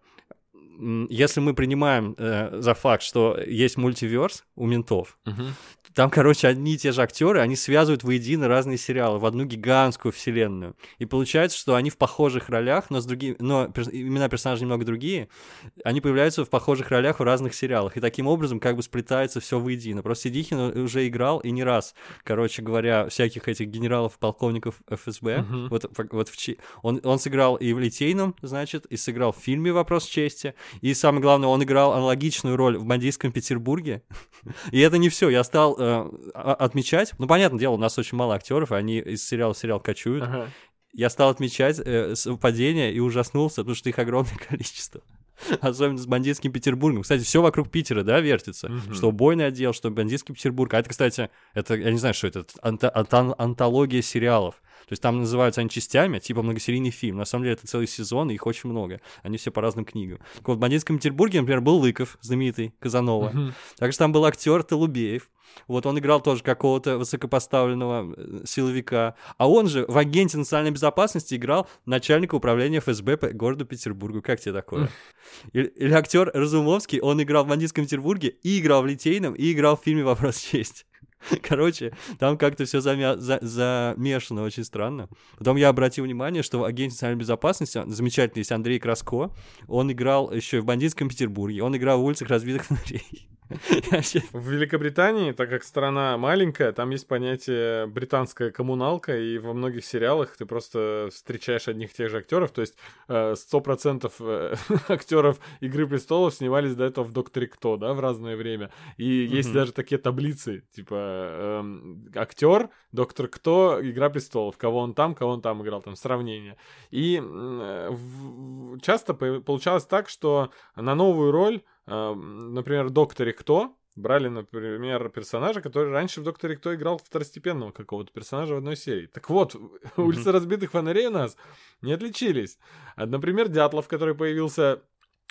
Если 1.08 1.40
мы 1.40 1.54
принимаем 1.54 2.14
э, 2.18 2.60
за 2.60 2.74
факт, 2.74 3.02
что 3.02 3.38
есть 3.46 3.76
мультиверс 3.76 4.44
у 4.56 4.66
ментов, 4.66 5.18
uh-huh. 5.26 5.50
Там, 5.94 6.10
короче, 6.10 6.48
одни 6.48 6.74
и 6.74 6.76
те 6.76 6.90
же 6.90 7.02
актеры, 7.02 7.40
они 7.40 7.54
связывают 7.54 8.02
воедино 8.02 8.48
разные 8.48 8.78
сериалы 8.78 9.20
в 9.20 9.26
одну 9.26 9.44
гигантскую 9.44 10.10
вселенную. 10.10 10.74
И 10.98 11.06
получается, 11.06 11.56
что 11.56 11.76
они 11.76 11.88
в 11.88 11.96
похожих 11.96 12.48
ролях, 12.48 12.90
но 12.90 13.00
с 13.00 13.06
другими, 13.06 13.36
но 13.38 13.68
перс... 13.68 13.88
имена 13.88 14.28
персонажей 14.28 14.62
немного 14.62 14.84
другие, 14.84 15.28
они 15.84 16.00
появляются 16.00 16.44
в 16.44 16.50
похожих 16.50 16.90
ролях 16.90 17.20
в 17.20 17.22
разных 17.22 17.54
сериалах. 17.54 17.96
И 17.96 18.00
таким 18.00 18.26
образом 18.26 18.58
как 18.58 18.74
бы 18.74 18.82
сплетается 18.82 19.38
все 19.38 19.60
воедино. 19.60 20.02
Просто 20.02 20.24
Сидихин 20.24 20.58
уже 20.58 21.06
играл 21.06 21.38
и 21.38 21.52
не 21.52 21.62
раз, 21.62 21.94
короче 22.24 22.60
говоря, 22.62 23.08
всяких 23.08 23.46
этих 23.46 23.68
генералов, 23.68 24.18
полковников 24.18 24.80
ФСБ. 24.90 25.46
Uh-huh. 25.48 25.68
Вот, 25.68 25.90
вот 26.10 26.28
в 26.28 26.36
он, 26.82 27.00
он 27.04 27.18
сыграл 27.20 27.54
и 27.54 27.72
в 27.72 27.78
Литейном, 27.78 28.34
значит, 28.42 28.84
и 28.86 28.96
сыграл 28.96 29.32
в 29.32 29.36
фильме 29.36 29.72
«Вопрос 29.72 30.06
чести». 30.06 30.54
И 30.80 30.94
самое 30.94 31.22
главное, 31.22 31.48
он 31.48 31.62
играл 31.62 31.92
аналогичную 31.92 32.56
роль 32.56 32.78
в 32.78 32.84
бандитском 32.84 33.32
Петербурге. 33.32 34.02
и 34.70 34.80
это 34.80 34.98
не 34.98 35.08
все. 35.08 35.28
Я 35.28 35.44
стал 35.44 35.76
э, 35.78 36.10
отмечать. 36.34 37.12
Ну, 37.18 37.26
понятное 37.26 37.58
дело, 37.58 37.74
у 37.74 37.78
нас 37.78 37.98
очень 37.98 38.16
мало 38.16 38.34
актеров, 38.34 38.72
и 38.72 38.74
они 38.74 38.98
из 38.98 39.26
сериала 39.26 39.54
в 39.54 39.58
сериал 39.58 39.80
кочуют. 39.80 40.24
Ага. 40.24 40.48
Я 40.92 41.10
стал 41.10 41.30
отмечать 41.30 41.80
э, 41.84 42.14
совпадения 42.14 42.90
и 42.92 43.00
ужаснулся, 43.00 43.62
потому 43.62 43.74
что 43.74 43.88
их 43.88 43.98
огромное 43.98 44.36
количество. 44.48 45.02
Особенно 45.60 45.98
с 45.98 46.06
бандитским 46.06 46.52
Петербургом. 46.52 47.02
Кстати, 47.02 47.24
все 47.24 47.42
вокруг 47.42 47.68
Питера, 47.68 48.04
да, 48.04 48.20
вертится. 48.20 48.68
Mm-hmm. 48.68 48.94
Что 48.94 49.08
убойный 49.08 49.46
отдел, 49.46 49.72
что 49.72 49.90
бандитский 49.90 50.34
Петербург. 50.34 50.72
А 50.74 50.78
это, 50.78 50.88
кстати, 50.88 51.30
это, 51.54 51.74
я 51.74 51.90
не 51.90 51.98
знаю, 51.98 52.14
что 52.14 52.28
это, 52.28 52.46
анто, 52.62 52.90
анто, 52.94 53.34
антология 53.36 54.02
сериалов. 54.02 54.62
То 54.86 54.92
есть 54.92 55.02
там 55.02 55.20
называются 55.20 55.60
они 55.60 55.70
частями, 55.70 56.18
типа 56.18 56.42
многосерийный 56.42 56.90
фильм. 56.90 57.16
На 57.16 57.24
самом 57.24 57.44
деле 57.44 57.54
это 57.54 57.66
целый 57.66 57.86
сезон, 57.86 58.30
и 58.30 58.34
их 58.34 58.46
очень 58.46 58.70
много. 58.70 59.00
Они 59.22 59.36
все 59.36 59.50
по 59.50 59.60
разным 59.60 59.84
книгам. 59.84 60.18
Так 60.36 60.48
вот, 60.48 60.56
в 60.56 60.60
«Бандитском 60.60 60.98
Петербурге», 60.98 61.40
например, 61.40 61.60
был 61.60 61.76
Лыков, 61.78 62.18
знаменитый, 62.20 62.74
Казанова. 62.78 63.30
Uh-huh. 63.30 63.52
Также 63.76 63.98
там 63.98 64.12
был 64.12 64.24
актер 64.24 64.62
Толубеев. 64.62 65.28
Вот 65.68 65.86
он 65.86 65.98
играл 65.98 66.20
тоже 66.20 66.42
какого-то 66.42 66.98
высокопоставленного 66.98 68.14
э, 68.16 68.42
силовика. 68.44 69.14
А 69.38 69.48
он 69.48 69.68
же 69.68 69.84
в 69.88 69.96
агенте 69.96 70.36
национальной 70.36 70.72
безопасности 70.72 71.34
играл 71.34 71.68
начальника 71.86 72.34
управления 72.34 72.80
ФСБ 72.80 73.16
по 73.16 73.28
городу 73.28 73.64
Петербургу. 73.64 74.22
Как 74.22 74.40
тебе 74.40 74.52
такое? 74.52 74.90
Или, 75.52 75.66
или 75.66 75.92
актер 75.92 76.30
Разумовский, 76.32 77.00
он 77.00 77.20
играл 77.22 77.44
в 77.44 77.48
бандитском 77.48 77.84
Петербурге 77.84 78.28
и 78.42 78.60
играл 78.60 78.82
в 78.82 78.86
Литейном, 78.86 79.34
и 79.34 79.52
играл 79.52 79.76
в 79.76 79.82
фильме 79.82 80.04
«Вопрос 80.04 80.38
чести». 80.38 80.84
Короче, 81.42 81.92
там 82.18 82.36
как-то 82.38 82.64
все 82.64 82.80
замя... 82.80 83.16
за... 83.16 83.38
замешано 83.42 84.42
очень 84.42 84.64
странно. 84.64 85.08
Потом 85.38 85.56
я 85.56 85.68
обратил 85.68 86.04
внимание, 86.04 86.42
что 86.42 86.58
в 86.58 86.64
агенте 86.64 86.94
национальной 86.94 87.20
безопасности 87.20 87.82
замечательный 87.86 88.40
есть 88.40 88.52
Андрей 88.52 88.78
Краско. 88.78 89.30
Он 89.68 89.90
играл 89.90 90.32
еще 90.32 90.58
и 90.58 90.60
в 90.60 90.64
бандитском 90.64 91.08
Петербурге. 91.08 91.62
Он 91.62 91.76
играл 91.76 92.00
в 92.00 92.04
улицах 92.04 92.28
разбитых 92.28 92.64
фонарей. 92.64 93.28
В 94.32 94.50
Великобритании, 94.50 95.32
так 95.32 95.50
как 95.50 95.64
страна 95.64 96.16
маленькая, 96.16 96.72
там 96.72 96.90
есть 96.90 97.06
понятие 97.06 97.86
британская 97.86 98.50
коммуналка, 98.50 99.16
и 99.18 99.38
во 99.38 99.52
многих 99.52 99.84
сериалах 99.84 100.36
ты 100.36 100.46
просто 100.46 101.08
встречаешь 101.12 101.68
одних 101.68 101.92
и 101.92 101.94
тех 101.94 102.10
же 102.10 102.18
актеров. 102.18 102.52
То 102.52 102.62
есть 102.62 102.74
э, 103.08 103.34
сто 103.36 103.60
процентов 103.60 104.14
э, 104.20 104.54
актеров 104.88 105.40
Игры 105.60 105.86
престолов 105.86 106.34
снимались 106.34 106.74
до 106.74 106.84
этого 106.84 107.04
в 107.04 107.12
Докторе 107.12 107.46
Кто, 107.46 107.76
да, 107.76 107.92
в 107.92 108.00
разное 108.00 108.36
время. 108.36 108.70
И 108.96 109.04
есть 109.04 109.52
даже 109.52 109.72
такие 109.72 109.98
таблицы, 109.98 110.64
типа 110.74 110.94
эм, 110.94 112.10
актер, 112.14 112.70
Доктор 112.92 113.28
Кто, 113.28 113.78
Игра 113.82 114.08
престолов, 114.08 114.56
кого 114.56 114.78
он 114.78 114.94
там, 114.94 115.14
кого 115.14 115.32
он 115.32 115.42
там 115.42 115.62
играл, 115.62 115.82
там 115.82 115.96
сравнение. 115.96 116.56
И 116.90 117.20
э, 117.22 117.96
часто 118.80 119.12
получалось 119.14 119.84
так, 119.84 120.08
что 120.08 120.50
на 120.76 120.94
новую 120.94 121.30
роль 121.30 121.62
например, 121.86 122.90
Докторе 122.90 123.32
Кто 123.32 123.76
брали, 123.96 124.28
например, 124.28 125.08
персонажа, 125.10 125.60
который 125.60 125.92
раньше 125.92 126.20
в 126.20 126.24
Докторе 126.24 126.56
Кто 126.56 126.74
играл 126.74 126.98
второстепенного 126.98 127.70
какого-то 127.72 128.12
персонажа 128.12 128.54
в 128.54 128.58
одной 128.58 128.76
серии. 128.76 129.06
Так 129.06 129.30
вот, 129.30 129.56
улицы 129.96 130.32
разбитых 130.32 130.70
фонарей 130.70 131.06
у 131.06 131.10
нас 131.12 131.36
не 131.82 131.92
отличились. 131.92 132.58
Например, 132.96 133.48
Дятлов, 133.48 133.88
который 133.88 134.14
появился 134.14 134.82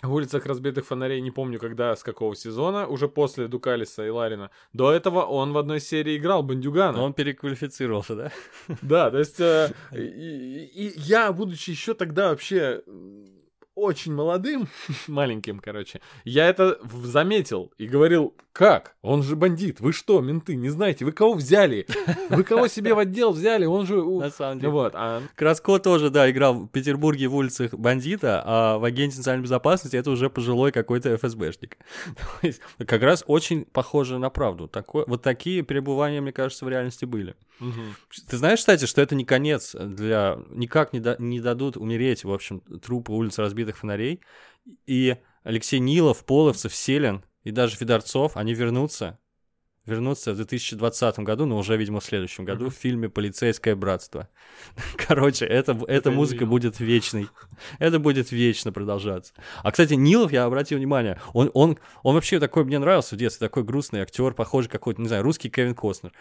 в 0.04 0.14
улицах 0.14 0.46
разбитых 0.46 0.86
фонарей, 0.86 1.22
не 1.22 1.32
помню 1.32 1.60
когда, 1.60 1.96
с 1.96 2.04
какого 2.04 2.36
сезона, 2.36 2.88
уже 2.88 3.08
после 3.08 3.48
Дукалиса 3.48 4.06
и 4.06 4.10
Ларина. 4.10 4.52
До 4.74 4.92
этого 4.92 5.22
он 5.22 5.54
в 5.54 5.58
одной 5.58 5.80
серии 5.80 6.18
играл 6.18 6.44
Бандюгана. 6.44 6.98
Но 6.98 7.06
он 7.06 7.14
переквалифицировался, 7.14 8.16
да? 8.16 8.32
Да, 8.82 9.12
то 9.12 9.20
есть 9.20 9.40
э, 9.40 9.72
и, 9.94 9.98
и 9.98 11.00
я, 11.00 11.32
будучи 11.32 11.70
еще 11.70 11.94
тогда 11.94 12.30
вообще 12.30 12.84
очень 13.76 14.14
молодым, 14.14 14.68
маленьким, 15.08 15.60
короче, 15.60 16.02
я 16.24 16.48
это 16.48 16.80
заметил 17.04 17.72
и 17.78 17.88
говорил, 17.88 18.36
как? 18.54 18.96
Он 19.02 19.24
же 19.24 19.36
бандит. 19.36 19.80
Вы 19.80 19.94
что, 19.94 20.22
менты, 20.22 20.56
не 20.56 20.70
знаете? 20.70 21.06
Вы 21.06 21.12
кого 21.12 21.34
взяли? 21.34 21.88
Вы 22.30 22.44
кого 22.44 22.68
себе 22.68 22.94
в 22.94 23.00
отдел 23.00 23.32
взяли? 23.32 23.66
Он 23.66 23.88
же... 23.88 24.04
На 24.04 24.30
самом 24.30 24.60
деле. 24.60 24.72
Вот, 24.72 24.94
а... 24.96 25.24
Краско 25.36 25.80
тоже, 25.80 26.12
да, 26.12 26.30
играл 26.30 26.54
в 26.54 26.68
Петербурге 26.68 27.28
в 27.28 27.36
улицах 27.36 27.74
бандита, 27.74 28.44
а 28.46 28.78
в 28.78 28.84
агенте 28.84 29.18
национальной 29.18 29.46
безопасности 29.46 29.96
это 29.96 30.12
уже 30.12 30.30
пожилой 30.30 30.72
какой-то 30.72 31.18
ФСБшник. 31.18 31.80
Как 32.86 33.02
раз 33.02 33.24
очень 33.26 33.66
похоже 33.66 34.20
на 34.20 34.30
правду. 34.30 34.68
Такое, 34.68 35.06
вот 35.08 35.24
такие 35.24 35.64
перебывания, 35.64 36.22
мне 36.22 36.32
кажется, 36.32 36.64
в 36.64 36.70
реальности 36.70 37.06
были. 37.06 37.36
Угу. 37.60 37.82
Ты 38.30 38.38
знаешь, 38.38 38.60
кстати, 38.60 38.86
что 38.86 39.02
это 39.02 39.16
не 39.16 39.26
конец 39.26 39.76
для... 39.76 40.38
Никак 40.52 40.94
не, 40.94 41.00
да... 41.00 41.16
не 41.18 41.42
дадут 41.42 41.76
умереть, 41.76 42.24
в 42.24 42.32
общем, 42.32 42.60
трупы 42.60 43.14
улиц 43.14 43.40
разбитых 43.40 43.80
фонарей. 43.80 44.22
И 44.86 45.18
Алексей 45.44 45.80
Нилов, 45.80 46.24
Половцев, 46.24 46.76
Селин 46.76 47.24
и 47.44 47.52
даже 47.52 47.76
Федорцов, 47.76 48.38
они 48.38 48.54
вернутся 48.54 49.20
вернуться 49.86 50.34
в 50.34 50.38
2020 50.38 51.20
году, 51.20 51.46
но 51.46 51.58
уже, 51.58 51.76
видимо, 51.76 52.00
в 52.00 52.06
следующем 52.06 52.46
году, 52.46 52.68
mm-hmm. 52.68 52.70
в 52.70 52.74
фильме 52.74 53.10
«Полицейское 53.10 53.76
братство». 53.76 54.30
Короче, 54.98 55.46
это, 55.46 55.78
эта 55.88 56.10
музыка 56.12 56.46
будет 56.46 56.80
вечной. 56.80 57.28
Это 57.80 58.00
будет 58.00 58.32
вечно 58.32 58.72
продолжаться. 58.72 59.34
А, 59.62 59.72
кстати, 59.72 59.94
Нилов, 59.94 60.32
я 60.32 60.46
обратил 60.46 60.78
внимание, 60.78 61.20
он, 61.34 61.52
он, 61.54 61.78
он 62.02 62.16
вообще 62.16 62.40
такой, 62.40 62.64
мне 62.64 62.80
нравился 62.80 63.16
в 63.16 63.18
детстве, 63.18 63.48
такой 63.48 63.64
грустный 63.64 64.02
актер, 64.02 64.34
похожий 64.34 64.72
какой-то, 64.72 65.02
не 65.02 65.08
знаю, 65.08 65.24
русский 65.24 65.50
Кевин 65.50 65.76
Костнер. 65.76 66.14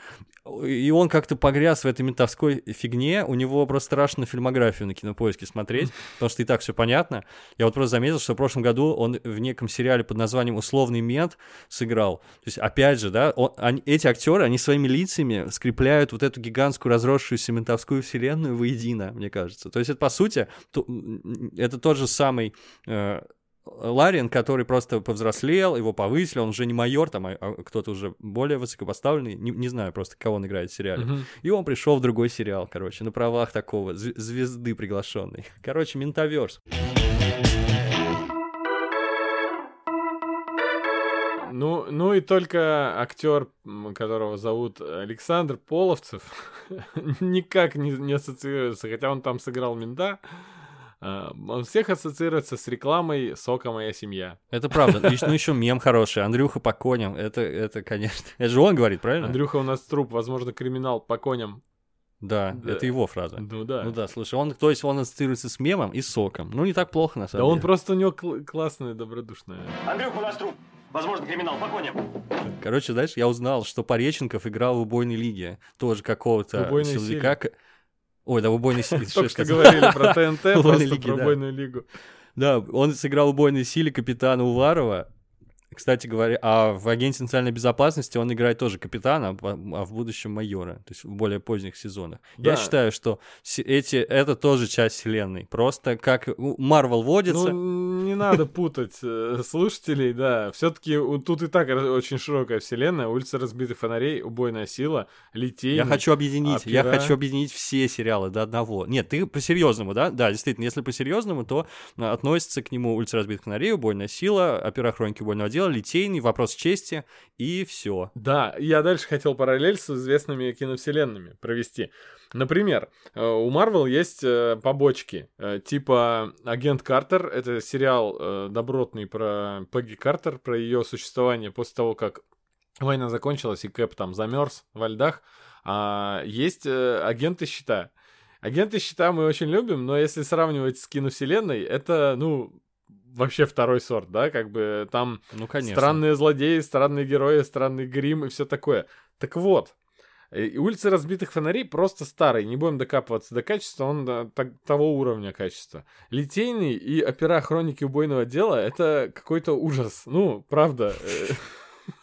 И 0.64 0.90
он 0.90 1.08
как-то 1.08 1.36
погряз 1.36 1.84
в 1.84 1.86
этой 1.86 2.02
ментовской 2.02 2.62
фигне, 2.66 3.24
у 3.24 3.34
него 3.34 3.64
просто 3.66 3.86
страшно 3.86 4.26
фильмографию 4.26 4.88
на 4.88 4.94
кинопоиске 4.94 5.46
смотреть, 5.46 5.92
потому 6.14 6.30
что 6.30 6.42
и 6.42 6.44
так 6.44 6.62
все 6.62 6.74
понятно. 6.74 7.24
Я 7.58 7.66
вот 7.66 7.74
просто 7.74 7.92
заметил, 7.92 8.18
что 8.18 8.32
в 8.34 8.36
прошлом 8.36 8.62
году 8.62 8.92
он 8.94 9.20
в 9.22 9.38
неком 9.38 9.68
сериале 9.68 10.02
под 10.02 10.16
названием 10.16 10.56
«Условный 10.56 11.00
мент» 11.00 11.38
сыграл. 11.68 12.18
То 12.18 12.46
есть, 12.46 12.58
опять 12.58 12.98
же, 12.98 13.10
да, 13.10 13.30
он, 13.36 13.51
они, 13.56 13.82
эти 13.86 14.06
актеры, 14.06 14.44
они 14.44 14.58
своими 14.58 14.88
лицами 14.88 15.48
скрепляют 15.50 16.12
вот 16.12 16.22
эту 16.22 16.40
гигантскую 16.40 16.90
разросшуюся 16.90 17.52
ментовскую 17.52 18.02
вселенную 18.02 18.56
воедино, 18.56 19.12
мне 19.12 19.30
кажется. 19.30 19.70
То 19.70 19.78
есть 19.78 19.90
это, 19.90 19.98
по 19.98 20.08
сути, 20.08 20.48
то, 20.70 20.86
это 21.56 21.78
тот 21.78 21.96
же 21.96 22.06
самый... 22.06 22.54
Э, 22.86 23.22
Ларин, 23.64 24.28
который 24.28 24.64
просто 24.64 25.00
повзрослел, 25.00 25.76
его 25.76 25.92
повысили, 25.92 26.40
он 26.40 26.48
уже 26.48 26.66
не 26.66 26.72
майор, 26.72 27.08
там, 27.10 27.26
а, 27.26 27.36
а 27.40 27.62
кто-то 27.62 27.92
уже 27.92 28.14
более 28.18 28.58
высокопоставленный, 28.58 29.34
не, 29.34 29.52
не 29.52 29.68
знаю 29.68 29.92
просто, 29.92 30.16
кого 30.18 30.36
он 30.36 30.46
играет 30.46 30.70
в 30.70 30.74
сериале. 30.74 31.04
Uh-huh. 31.04 31.20
И 31.42 31.50
он 31.50 31.64
пришел 31.64 31.96
в 31.96 32.00
другой 32.00 32.28
сериал, 32.28 32.68
короче, 32.70 33.04
на 33.04 33.12
правах 33.12 33.52
такого 33.52 33.94
звезды 33.94 34.74
приглашенной. 34.74 35.46
Короче, 35.62 35.98
ментаверс. 35.98 36.60
Ну, 41.62 41.86
ну 41.88 42.12
и 42.12 42.20
только 42.20 43.00
актер, 43.00 43.46
которого 43.94 44.36
зовут 44.36 44.80
Александр 44.80 45.56
Половцев, 45.56 46.22
никак 47.20 47.76
не, 47.76 47.92
не 47.92 48.14
ассоциируется, 48.14 48.90
хотя 48.90 49.12
он 49.12 49.22
там 49.22 49.38
сыграл 49.38 49.76
мента. 49.76 50.18
А, 51.00 51.32
он 51.48 51.62
всех 51.62 51.88
ассоциируется 51.88 52.56
с 52.56 52.66
рекламой 52.66 53.36
«Сока 53.36 53.70
моя 53.70 53.92
семья». 53.92 54.40
Это 54.50 54.68
правда. 54.68 54.98
Ну, 55.02 55.32
еще 55.32 55.54
мем 55.54 55.78
хороший. 55.78 56.24
Андрюха 56.24 56.58
по 56.58 56.72
коням. 56.72 57.14
Это, 57.14 57.42
это, 57.42 57.82
конечно... 57.82 58.26
Это 58.38 58.48
же 58.48 58.60
он 58.60 58.74
говорит, 58.74 59.00
правильно? 59.00 59.28
Андрюха 59.28 59.54
у 59.54 59.62
нас 59.62 59.82
труп. 59.82 60.10
Возможно, 60.10 60.52
криминал 60.52 60.98
по 60.98 61.16
коням. 61.16 61.62
Да, 62.20 62.56
да, 62.56 62.72
это 62.72 62.86
его 62.86 63.06
фраза. 63.06 63.38
Ну 63.38 63.62
да. 63.62 63.84
Ну 63.84 63.92
да, 63.92 64.08
слушай, 64.08 64.34
он, 64.34 64.50
то 64.52 64.70
есть 64.70 64.82
он 64.82 64.98
ассоциируется 64.98 65.48
с 65.48 65.60
мемом 65.60 65.92
и 65.92 66.00
соком. 66.02 66.50
Ну 66.52 66.64
не 66.64 66.72
так 66.72 66.90
плохо, 66.90 67.20
на 67.20 67.28
самом 67.28 67.42
да 67.42 67.46
деле. 67.46 67.50
Да 67.50 67.54
он 67.54 67.60
просто 67.60 67.92
у 67.92 67.96
него 67.96 68.10
кл- 68.10 68.44
классная, 68.44 68.94
добродушная. 68.94 69.60
Андрюха 69.86 70.18
у 70.18 70.22
нас 70.22 70.36
труп. 70.36 70.54
Возможно, 70.92 71.26
криминал. 71.26 71.58
По 71.58 71.68
коням. 71.68 71.96
Короче, 72.62 72.92
знаешь, 72.92 73.12
я 73.16 73.26
узнал, 73.26 73.64
что 73.64 73.82
Пореченков 73.82 74.46
играл 74.46 74.76
в 74.76 74.80
убойной 74.80 75.16
лиге. 75.16 75.58
Тоже 75.78 76.02
какого-то 76.02 76.68
силовика. 76.84 77.38
Силе. 77.40 77.54
Ой, 78.24 78.42
да, 78.42 78.50
в 78.50 78.54
убойной 78.54 78.84
силе. 78.84 79.06
Только 79.14 79.30
что 79.30 79.44
говорили 79.44 79.90
про 79.92 80.14
ТНТ, 80.14 80.62
просто 80.62 80.96
про 81.00 81.14
убойную 81.14 81.52
лигу. 81.52 81.84
Да, 82.36 82.58
он 82.58 82.94
сыграл 82.94 83.28
в 83.28 83.30
убойной 83.30 83.64
силе 83.64 83.90
капитана 83.90 84.44
Уварова, 84.44 85.08
кстати 85.74 86.06
говоря, 86.06 86.38
а 86.42 86.72
в 86.72 86.88
агенте 86.88 87.22
национальной 87.22 87.52
безопасности 87.52 88.18
он 88.18 88.32
играет 88.32 88.58
тоже 88.58 88.78
капитана, 88.78 89.36
а 89.40 89.84
в 89.84 89.92
будущем 89.92 90.32
майора, 90.32 90.74
то 90.74 90.90
есть 90.90 91.04
в 91.04 91.10
более 91.10 91.40
поздних 91.40 91.76
сезонах. 91.76 92.20
Да. 92.38 92.52
Я 92.52 92.56
считаю, 92.56 92.92
что 92.92 93.18
эти 93.56 93.96
это 93.96 94.36
тоже 94.36 94.66
часть 94.66 94.96
вселенной. 94.96 95.46
Просто 95.46 95.96
как 95.96 96.28
Марвел 96.38 97.02
водится. 97.02 97.52
Ну, 97.52 98.02
не 98.02 98.14
надо 98.14 98.46
путать 98.46 98.98
э, 99.02 99.42
слушателей, 99.46 100.12
да. 100.12 100.50
Все-таки 100.52 100.96
тут 101.24 101.42
и 101.42 101.46
так 101.46 101.68
очень 101.68 102.18
широкая 102.18 102.60
вселенная, 102.60 103.06
улица 103.08 103.38
разбитых 103.38 103.78
фонарей, 103.78 104.22
убойная 104.22 104.66
сила, 104.66 105.06
литей. 105.32 105.76
Я 105.76 105.84
хочу 105.84 106.12
объединить, 106.12 106.62
опера. 106.66 106.72
я 106.72 106.82
хочу 106.84 107.14
объединить 107.14 107.52
все 107.52 107.88
сериалы 107.88 108.30
до 108.30 108.42
одного. 108.42 108.86
Нет, 108.86 109.08
ты 109.08 109.26
по 109.26 109.40
серьезному, 109.40 109.94
да? 109.94 110.10
Да, 110.10 110.30
действительно, 110.30 110.64
если 110.64 110.80
по 110.80 110.92
серьезному, 110.92 111.44
то 111.44 111.66
относится 111.96 112.62
к 112.62 112.72
нему 112.72 112.94
улица 112.94 113.16
разбитых 113.16 113.44
фонарей, 113.44 113.72
убойная 113.72 114.08
сила, 114.08 114.62
опера 114.64 114.92
хроники 114.92 115.22
убойного 115.22 115.50
дела, 115.50 115.61
Литейный, 115.68 116.20
Вопрос 116.20 116.54
чести 116.54 117.04
и 117.38 117.64
все. 117.64 118.10
Да, 118.14 118.54
я 118.58 118.82
дальше 118.82 119.06
хотел 119.06 119.34
параллель 119.34 119.78
с 119.78 119.90
известными 119.90 120.52
киновселенными 120.52 121.36
провести. 121.40 121.90
Например, 122.32 122.88
э, 123.14 123.24
у 123.24 123.50
Марвел 123.50 123.86
есть 123.86 124.24
э, 124.24 124.58
побочки, 124.62 125.28
э, 125.38 125.60
типа 125.64 126.34
«Агент 126.44 126.82
Картер», 126.82 127.26
это 127.26 127.60
сериал 127.60 128.48
добротный 128.48 129.06
про 129.06 129.66
Пегги 129.70 129.94
Картер, 129.94 130.38
про 130.38 130.56
ее 130.56 130.84
существование 130.84 131.50
после 131.50 131.74
того, 131.74 131.94
как 131.94 132.20
война 132.80 133.08
закончилась 133.08 133.64
и 133.64 133.68
Кэп 133.68 133.94
там 133.94 134.14
замерз 134.14 134.64
во 134.72 134.88
льдах. 134.88 135.22
А 135.64 136.22
есть 136.24 136.66
агенты 136.66 137.46
щита. 137.46 137.90
Агенты 138.40 138.80
щита 138.80 139.12
мы 139.12 139.24
очень 139.24 139.48
любим, 139.48 139.86
но 139.86 139.96
если 139.96 140.22
сравнивать 140.22 140.78
с 140.78 140.88
киновселенной, 140.88 141.62
это, 141.62 142.14
ну, 142.16 142.52
вообще 143.14 143.46
второй 143.46 143.80
сорт, 143.80 144.10
да, 144.10 144.30
как 144.30 144.50
бы 144.50 144.88
там 144.90 145.20
ну, 145.32 145.46
конечно. 145.46 145.74
странные 145.74 146.14
злодеи, 146.14 146.60
странные 146.60 147.04
герои, 147.04 147.42
странный 147.42 147.86
грим 147.86 148.24
и 148.24 148.28
все 148.28 148.44
такое. 148.44 148.86
Так 149.18 149.36
вот, 149.36 149.74
И 150.34 150.56
улицы 150.56 150.88
разбитых 150.88 151.30
фонарей 151.30 151.64
просто 151.64 152.04
старый, 152.04 152.44
не 152.44 152.56
будем 152.56 152.78
докапываться 152.78 153.34
до 153.34 153.42
качества, 153.42 153.84
он 153.84 154.30
так, 154.30 154.48
того 154.64 154.98
уровня 154.98 155.32
качества. 155.32 155.84
Литейный 156.10 156.72
и 156.72 157.04
опера 157.04 157.40
хроники 157.40 157.84
убойного 157.84 158.24
дела 158.24 158.56
это 158.56 159.12
какой-то 159.14 159.52
ужас. 159.52 160.04
Ну, 160.06 160.44
правда. 160.48 160.94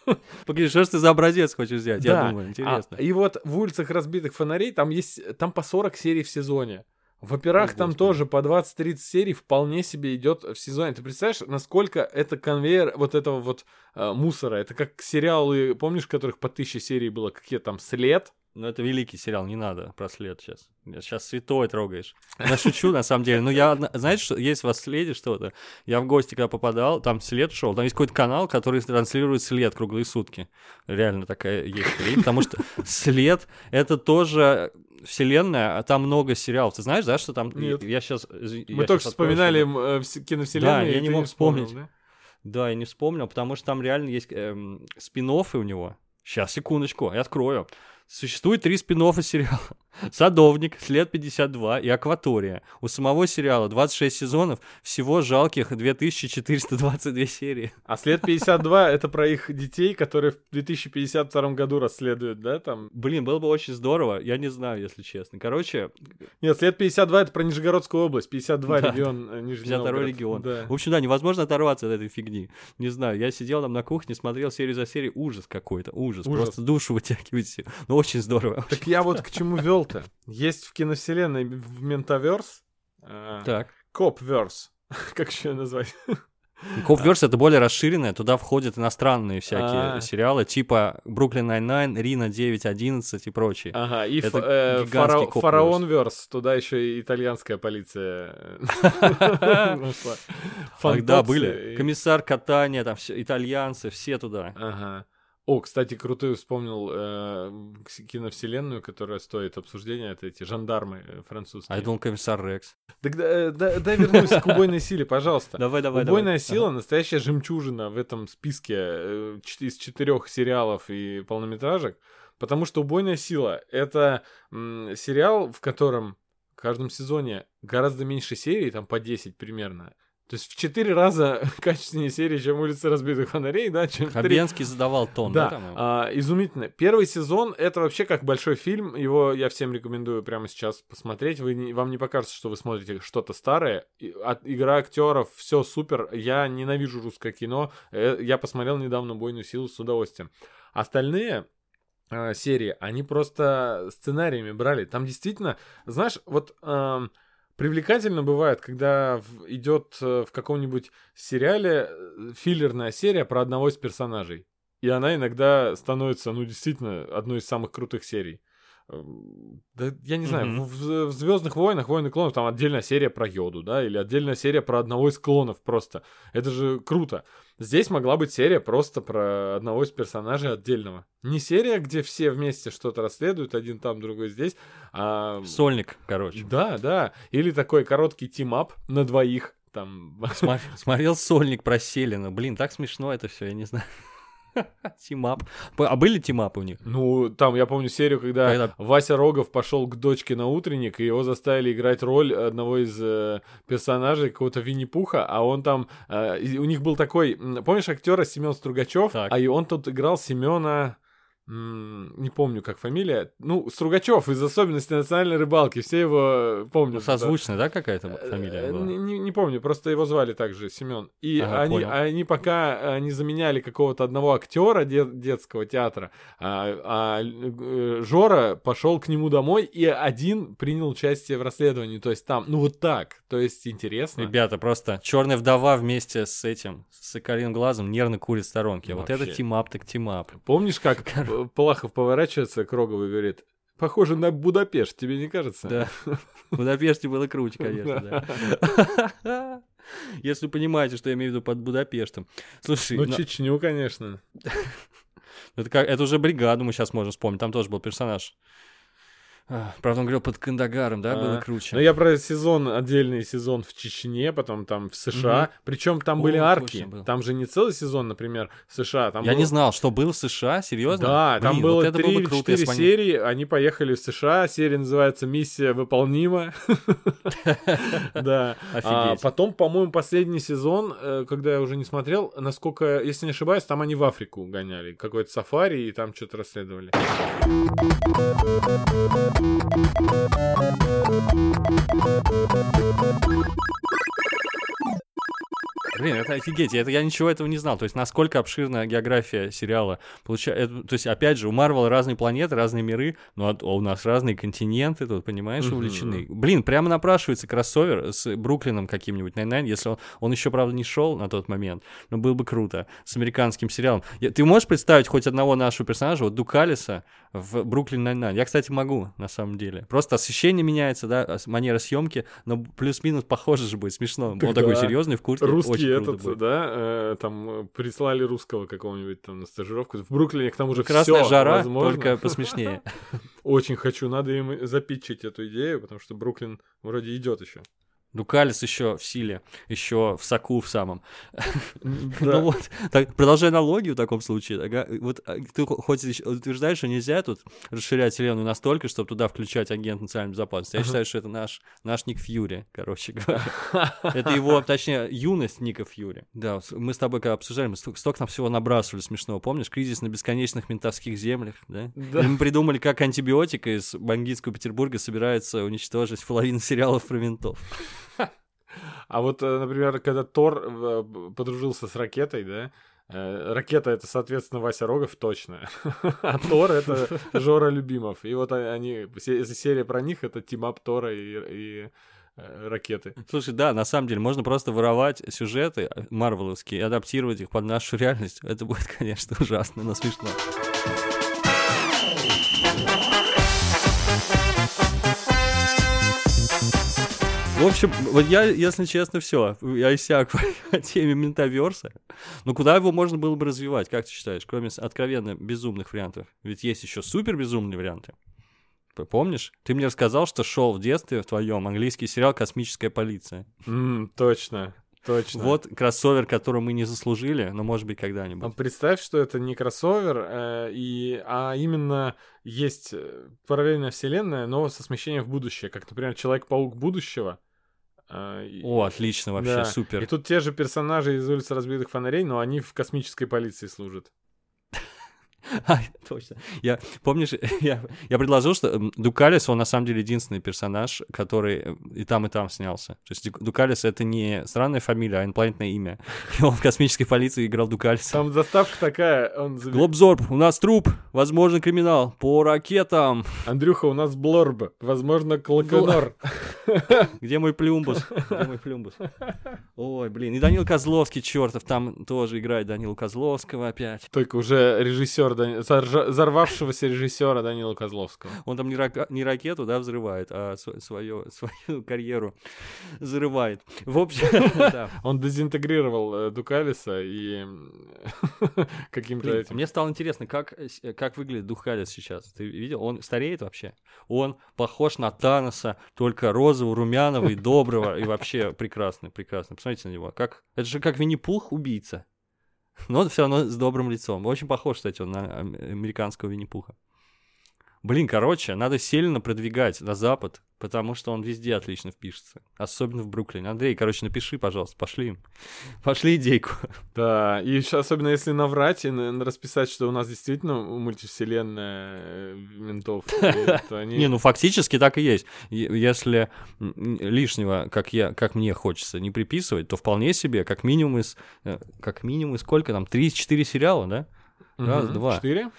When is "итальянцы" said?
103.21-103.89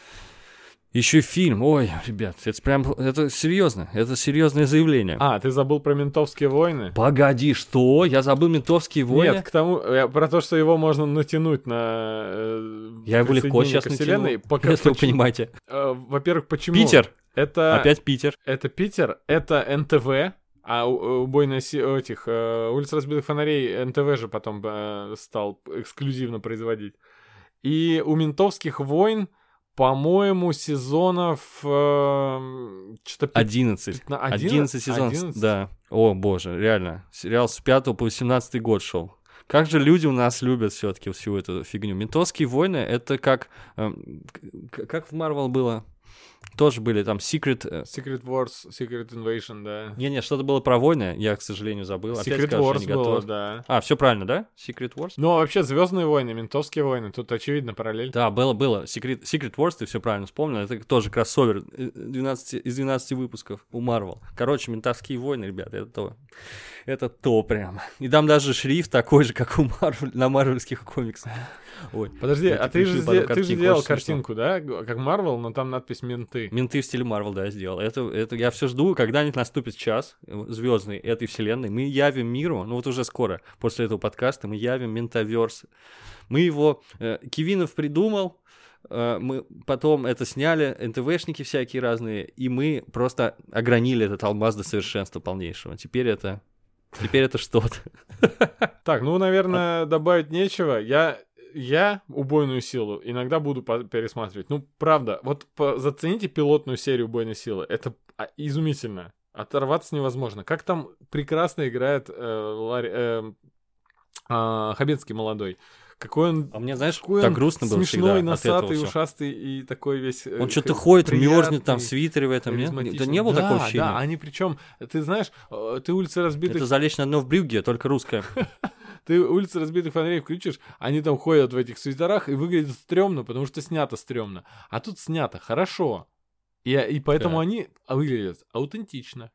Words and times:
Еще 0.92 1.20
фильм. 1.20 1.62
Ой, 1.62 1.88
ребят, 2.04 2.36
это 2.44 2.62
прям, 2.62 2.82
это 2.82 3.30
серьезно, 3.30 3.88
это 3.92 4.16
серьезное 4.16 4.66
заявление. 4.66 5.16
А, 5.20 5.38
ты 5.38 5.52
забыл 5.52 5.78
про 5.78 5.94
ментовские 5.94 6.48
войны? 6.48 6.92
Погоди, 6.92 7.54
что? 7.54 8.04
Я 8.04 8.22
забыл 8.22 8.48
ментовские 8.48 9.04
войны? 9.04 9.34
Нет, 9.34 9.46
к 9.46 9.50
тому, 9.52 9.80
я, 9.80 10.08
про 10.08 10.26
то, 10.26 10.40
что 10.40 10.56
его 10.56 10.76
можно 10.76 11.06
натянуть 11.06 11.64
на 11.64 12.22
э, 12.24 12.90
Я 13.06 13.20
его 13.20 13.32
легко 13.32 13.62
сейчас 13.62 13.84
натяну, 13.84 14.40
Пока, 14.48 14.70
если 14.70 14.88
почему, 14.88 14.94
вы 14.94 15.00
понимаете. 15.00 15.50
Э, 15.68 15.94
во-первых, 15.94 16.48
почему? 16.48 16.74
Питер. 16.74 17.12
Это... 17.36 17.76
Опять 17.76 18.02
Питер. 18.02 18.34
Это 18.44 18.68
Питер, 18.68 19.18
это 19.28 19.64
НТВ, 19.64 20.34
а 20.64 20.86
убойная 20.86 21.58
этих 21.58 22.24
э, 22.26 22.68
улиц 22.68 22.92
разбитых 22.92 23.24
фонарей 23.24 23.84
НТВ 23.84 24.18
же 24.18 24.26
потом 24.26 24.60
э, 24.64 25.14
стал 25.16 25.60
эксклюзивно 25.72 26.40
производить. 26.40 26.94
И 27.62 28.02
у 28.04 28.16
ментовских 28.16 28.80
войн 28.80 29.28
по-моему, 29.74 30.52
сезонов 30.52 31.40
э, 31.64 32.94
что-то... 33.06 33.38
11. 33.38 34.02
11. 34.08 34.42
11 34.42 34.82
сезонов, 34.82 35.12
11? 35.12 35.40
да. 35.40 35.70
О, 35.90 36.14
боже, 36.14 36.58
реально. 36.58 37.04
Сериал 37.12 37.48
с 37.48 37.58
5 37.60 37.96
по 37.96 38.04
18 38.04 38.60
год 38.60 38.82
шел. 38.82 39.16
Как 39.46 39.66
же 39.66 39.80
люди 39.80 40.06
у 40.06 40.12
нас 40.12 40.42
любят 40.42 40.72
все-таки 40.72 41.10
всю 41.10 41.36
эту 41.36 41.64
фигню. 41.64 41.94
Ментовские 41.94 42.46
войны 42.46 42.76
это 42.76 43.18
как... 43.18 43.48
Э, 43.76 43.90
как 44.70 45.08
в 45.08 45.12
Марвел 45.12 45.48
было? 45.48 45.84
Тоже 46.56 46.80
были 46.80 47.02
там 47.02 47.18
Secret... 47.18 47.66
Э, 47.70 47.82
Secret 47.84 48.22
Wars, 48.22 48.68
Secret 48.68 49.08
Invasion, 49.10 49.64
да. 49.64 49.94
Не-не, 49.96 50.20
что-то 50.20 50.42
было 50.42 50.60
про 50.60 50.78
войны, 50.78 51.14
я, 51.16 51.36
к 51.36 51.42
сожалению, 51.42 51.84
забыл. 51.84 52.14
Secret 52.14 52.34
Опять 52.34 52.46
скажу, 52.48 52.64
Wars 52.64 52.86
было, 52.92 53.22
да. 53.22 53.64
А, 53.66 53.80
все 53.80 53.96
правильно, 53.96 54.26
да? 54.26 54.46
Secret 54.56 54.94
Wars? 54.94 55.12
Ну, 55.16 55.30
а 55.30 55.36
вообще, 55.36 55.62
Звездные 55.62 56.06
войны, 56.06 56.34
ментовские 56.34 56.84
войны, 56.84 57.12
тут 57.12 57.30
очевидно 57.32 57.74
параллель. 57.74 58.10
Да, 58.10 58.30
было, 58.30 58.52
было. 58.52 58.84
Secret, 58.84 59.22
Secret 59.22 59.54
Wars, 59.54 59.76
ты 59.78 59.86
все 59.86 60.00
правильно 60.00 60.26
вспомнил, 60.26 60.58
это 60.58 60.78
тоже 60.84 61.10
кроссовер 61.10 61.62
12, 61.62 62.54
э, 62.54 62.58
из 62.58 62.76
12 62.76 63.12
выпусков 63.12 63.64
у 63.72 63.80
Marvel. 63.80 64.18
Короче, 64.36 64.70
ментовские 64.70 65.18
войны, 65.18 65.46
ребята, 65.46 65.78
это 65.78 65.86
то. 65.86 66.16
Это 66.86 67.08
то 67.08 67.42
прям. 67.42 67.80
И 67.98 68.08
там 68.08 68.26
даже 68.26 68.54
шрифт 68.54 68.90
такой 68.90 69.24
же, 69.24 69.32
как 69.32 69.58
у 69.58 69.62
Marvel, 69.62 70.10
на 70.14 70.28
марвельских 70.28 70.84
комиксах. 70.84 71.32
Ой. 71.92 72.10
Подожди, 72.10 72.48
а 72.48 72.68
ты 72.68 72.84
же, 72.84 73.02
ты 73.02 73.42
же 73.42 73.56
делал 73.56 73.82
картинку, 73.82 74.34
да? 74.34 74.60
Как 74.60 74.98
Marvel, 74.98 75.38
но 75.38 75.52
там 75.52 75.70
надпись 75.70 76.02
«Менты». 76.02 76.48
Менты 76.50 76.80
в 76.80 76.84
стиле 76.84 77.04
Marvel, 77.04 77.34
да, 77.34 77.50
сделал. 77.50 77.80
Это, 77.80 78.08
это 78.10 78.36
я 78.36 78.50
все 78.50 78.68
жду, 78.68 78.94
когда-нибудь 78.94 79.36
наступит 79.36 79.76
час 79.76 80.16
э, 80.26 80.44
звездный 80.48 80.98
этой 80.98 81.26
вселенной. 81.26 81.70
Мы 81.70 81.82
явим 81.82 82.28
миру, 82.28 82.64
ну 82.64 82.76
вот 82.76 82.86
уже 82.86 83.04
скоро, 83.04 83.40
после 83.58 83.86
этого 83.86 83.98
подкаста, 83.98 84.48
мы 84.48 84.56
явим 84.56 84.90
ментаверс. 84.90 85.64
Мы 86.28 86.40
его... 86.40 86.82
Э, 86.98 87.18
Кивинов 87.30 87.74
придумал, 87.74 88.40
э, 88.88 89.18
мы 89.20 89.44
потом 89.66 90.06
это 90.06 90.24
сняли, 90.24 90.76
НТВшники 90.80 91.42
всякие 91.42 91.82
разные, 91.82 92.24
и 92.24 92.48
мы 92.48 92.84
просто 92.92 93.36
огранили 93.50 94.06
этот 94.06 94.22
алмаз 94.24 94.54
до 94.56 94.62
совершенства 94.62 95.20
полнейшего. 95.20 95.76
Теперь 95.76 96.08
это 96.08 96.40
Теперь 96.98 97.24
это 97.24 97.38
что-то. 97.38 97.76
Так, 98.82 99.02
ну, 99.02 99.16
наверное, 99.18 99.84
добавить 99.84 100.30
нечего. 100.30 100.78
Я 100.78 101.18
я 101.54 102.02
убойную 102.08 102.60
силу 102.60 103.00
иногда 103.02 103.40
буду 103.40 103.62
пересматривать. 103.62 104.50
Ну, 104.50 104.66
правда, 104.78 105.20
вот 105.22 105.46
зацените 105.76 106.28
пилотную 106.28 106.76
серию 106.76 107.06
убойной 107.06 107.34
силы. 107.34 107.66
Это 107.68 107.94
а, 108.16 108.28
изумительно. 108.36 109.12
Оторваться 109.32 109.94
невозможно. 109.94 110.44
Как 110.44 110.62
там 110.62 110.90
прекрасно 111.10 111.68
играет 111.68 112.10
э, 112.10 112.12
Ларри, 112.12 112.88
э, 112.92 113.32
э, 114.28 114.74
Хабенский 114.76 115.14
молодой. 115.14 115.56
Какой 116.00 116.30
он... 116.30 116.50
А 116.54 116.58
мне, 116.60 116.76
знаешь, 116.76 116.98
какой 116.98 117.20
так 117.20 117.34
грустно 117.34 117.66
было 117.66 117.76
смешной, 117.76 118.22
носатый, 118.22 118.82
ушастый 118.82 119.30
и 119.30 119.62
такой 119.62 119.98
весь... 119.98 120.26
Э, 120.26 120.40
он 120.40 120.48
что-то 120.48 120.72
ходит, 120.72 121.12
мерзнет 121.12 121.64
там 121.64 121.78
в 121.78 121.82
свитере 121.82 122.26
в 122.26 122.30
этом, 122.30 122.56
нет? 122.56 122.72
Да 122.72 123.04
не 123.04 123.22
было 123.22 123.34
да, 123.34 123.42
такого 123.42 123.60
ощущения? 123.60 123.84
Да, 123.84 123.98
они 123.98 124.16
причем, 124.16 124.58
ты 124.90 125.02
знаешь, 125.02 125.30
э, 125.50 125.80
ты 125.84 125.92
улицы 125.92 126.22
разбитых... 126.22 126.56
Это 126.56 126.66
залечь 126.66 126.96
на 126.96 127.04
дно 127.04 127.20
в 127.20 127.28
брюге, 127.28 127.60
только 127.60 127.86
русская. 127.88 128.24
Ты 129.04 129.20
улицы 129.20 129.60
разбитых 129.60 129.92
фонарей 129.92 130.20
включишь, 130.20 130.60
они 130.78 131.02
там 131.02 131.16
ходят 131.18 131.52
в 131.52 131.56
этих 131.56 131.78
свитерах 131.78 132.28
и 132.28 132.34
выглядят 132.34 132.72
стрёмно, 132.72 133.24
потому 133.24 133.46
что 133.46 133.60
снято 133.60 133.96
стрёмно. 133.96 134.44
А 134.68 134.80
тут 134.80 134.98
снято 134.98 135.38
хорошо. 135.38 136.08
И, 136.64 136.74
и 136.76 137.00
поэтому 137.00 137.36
да. 137.36 137.42
они 137.42 137.68
выглядят 137.88 138.44
аутентично. 138.52 139.30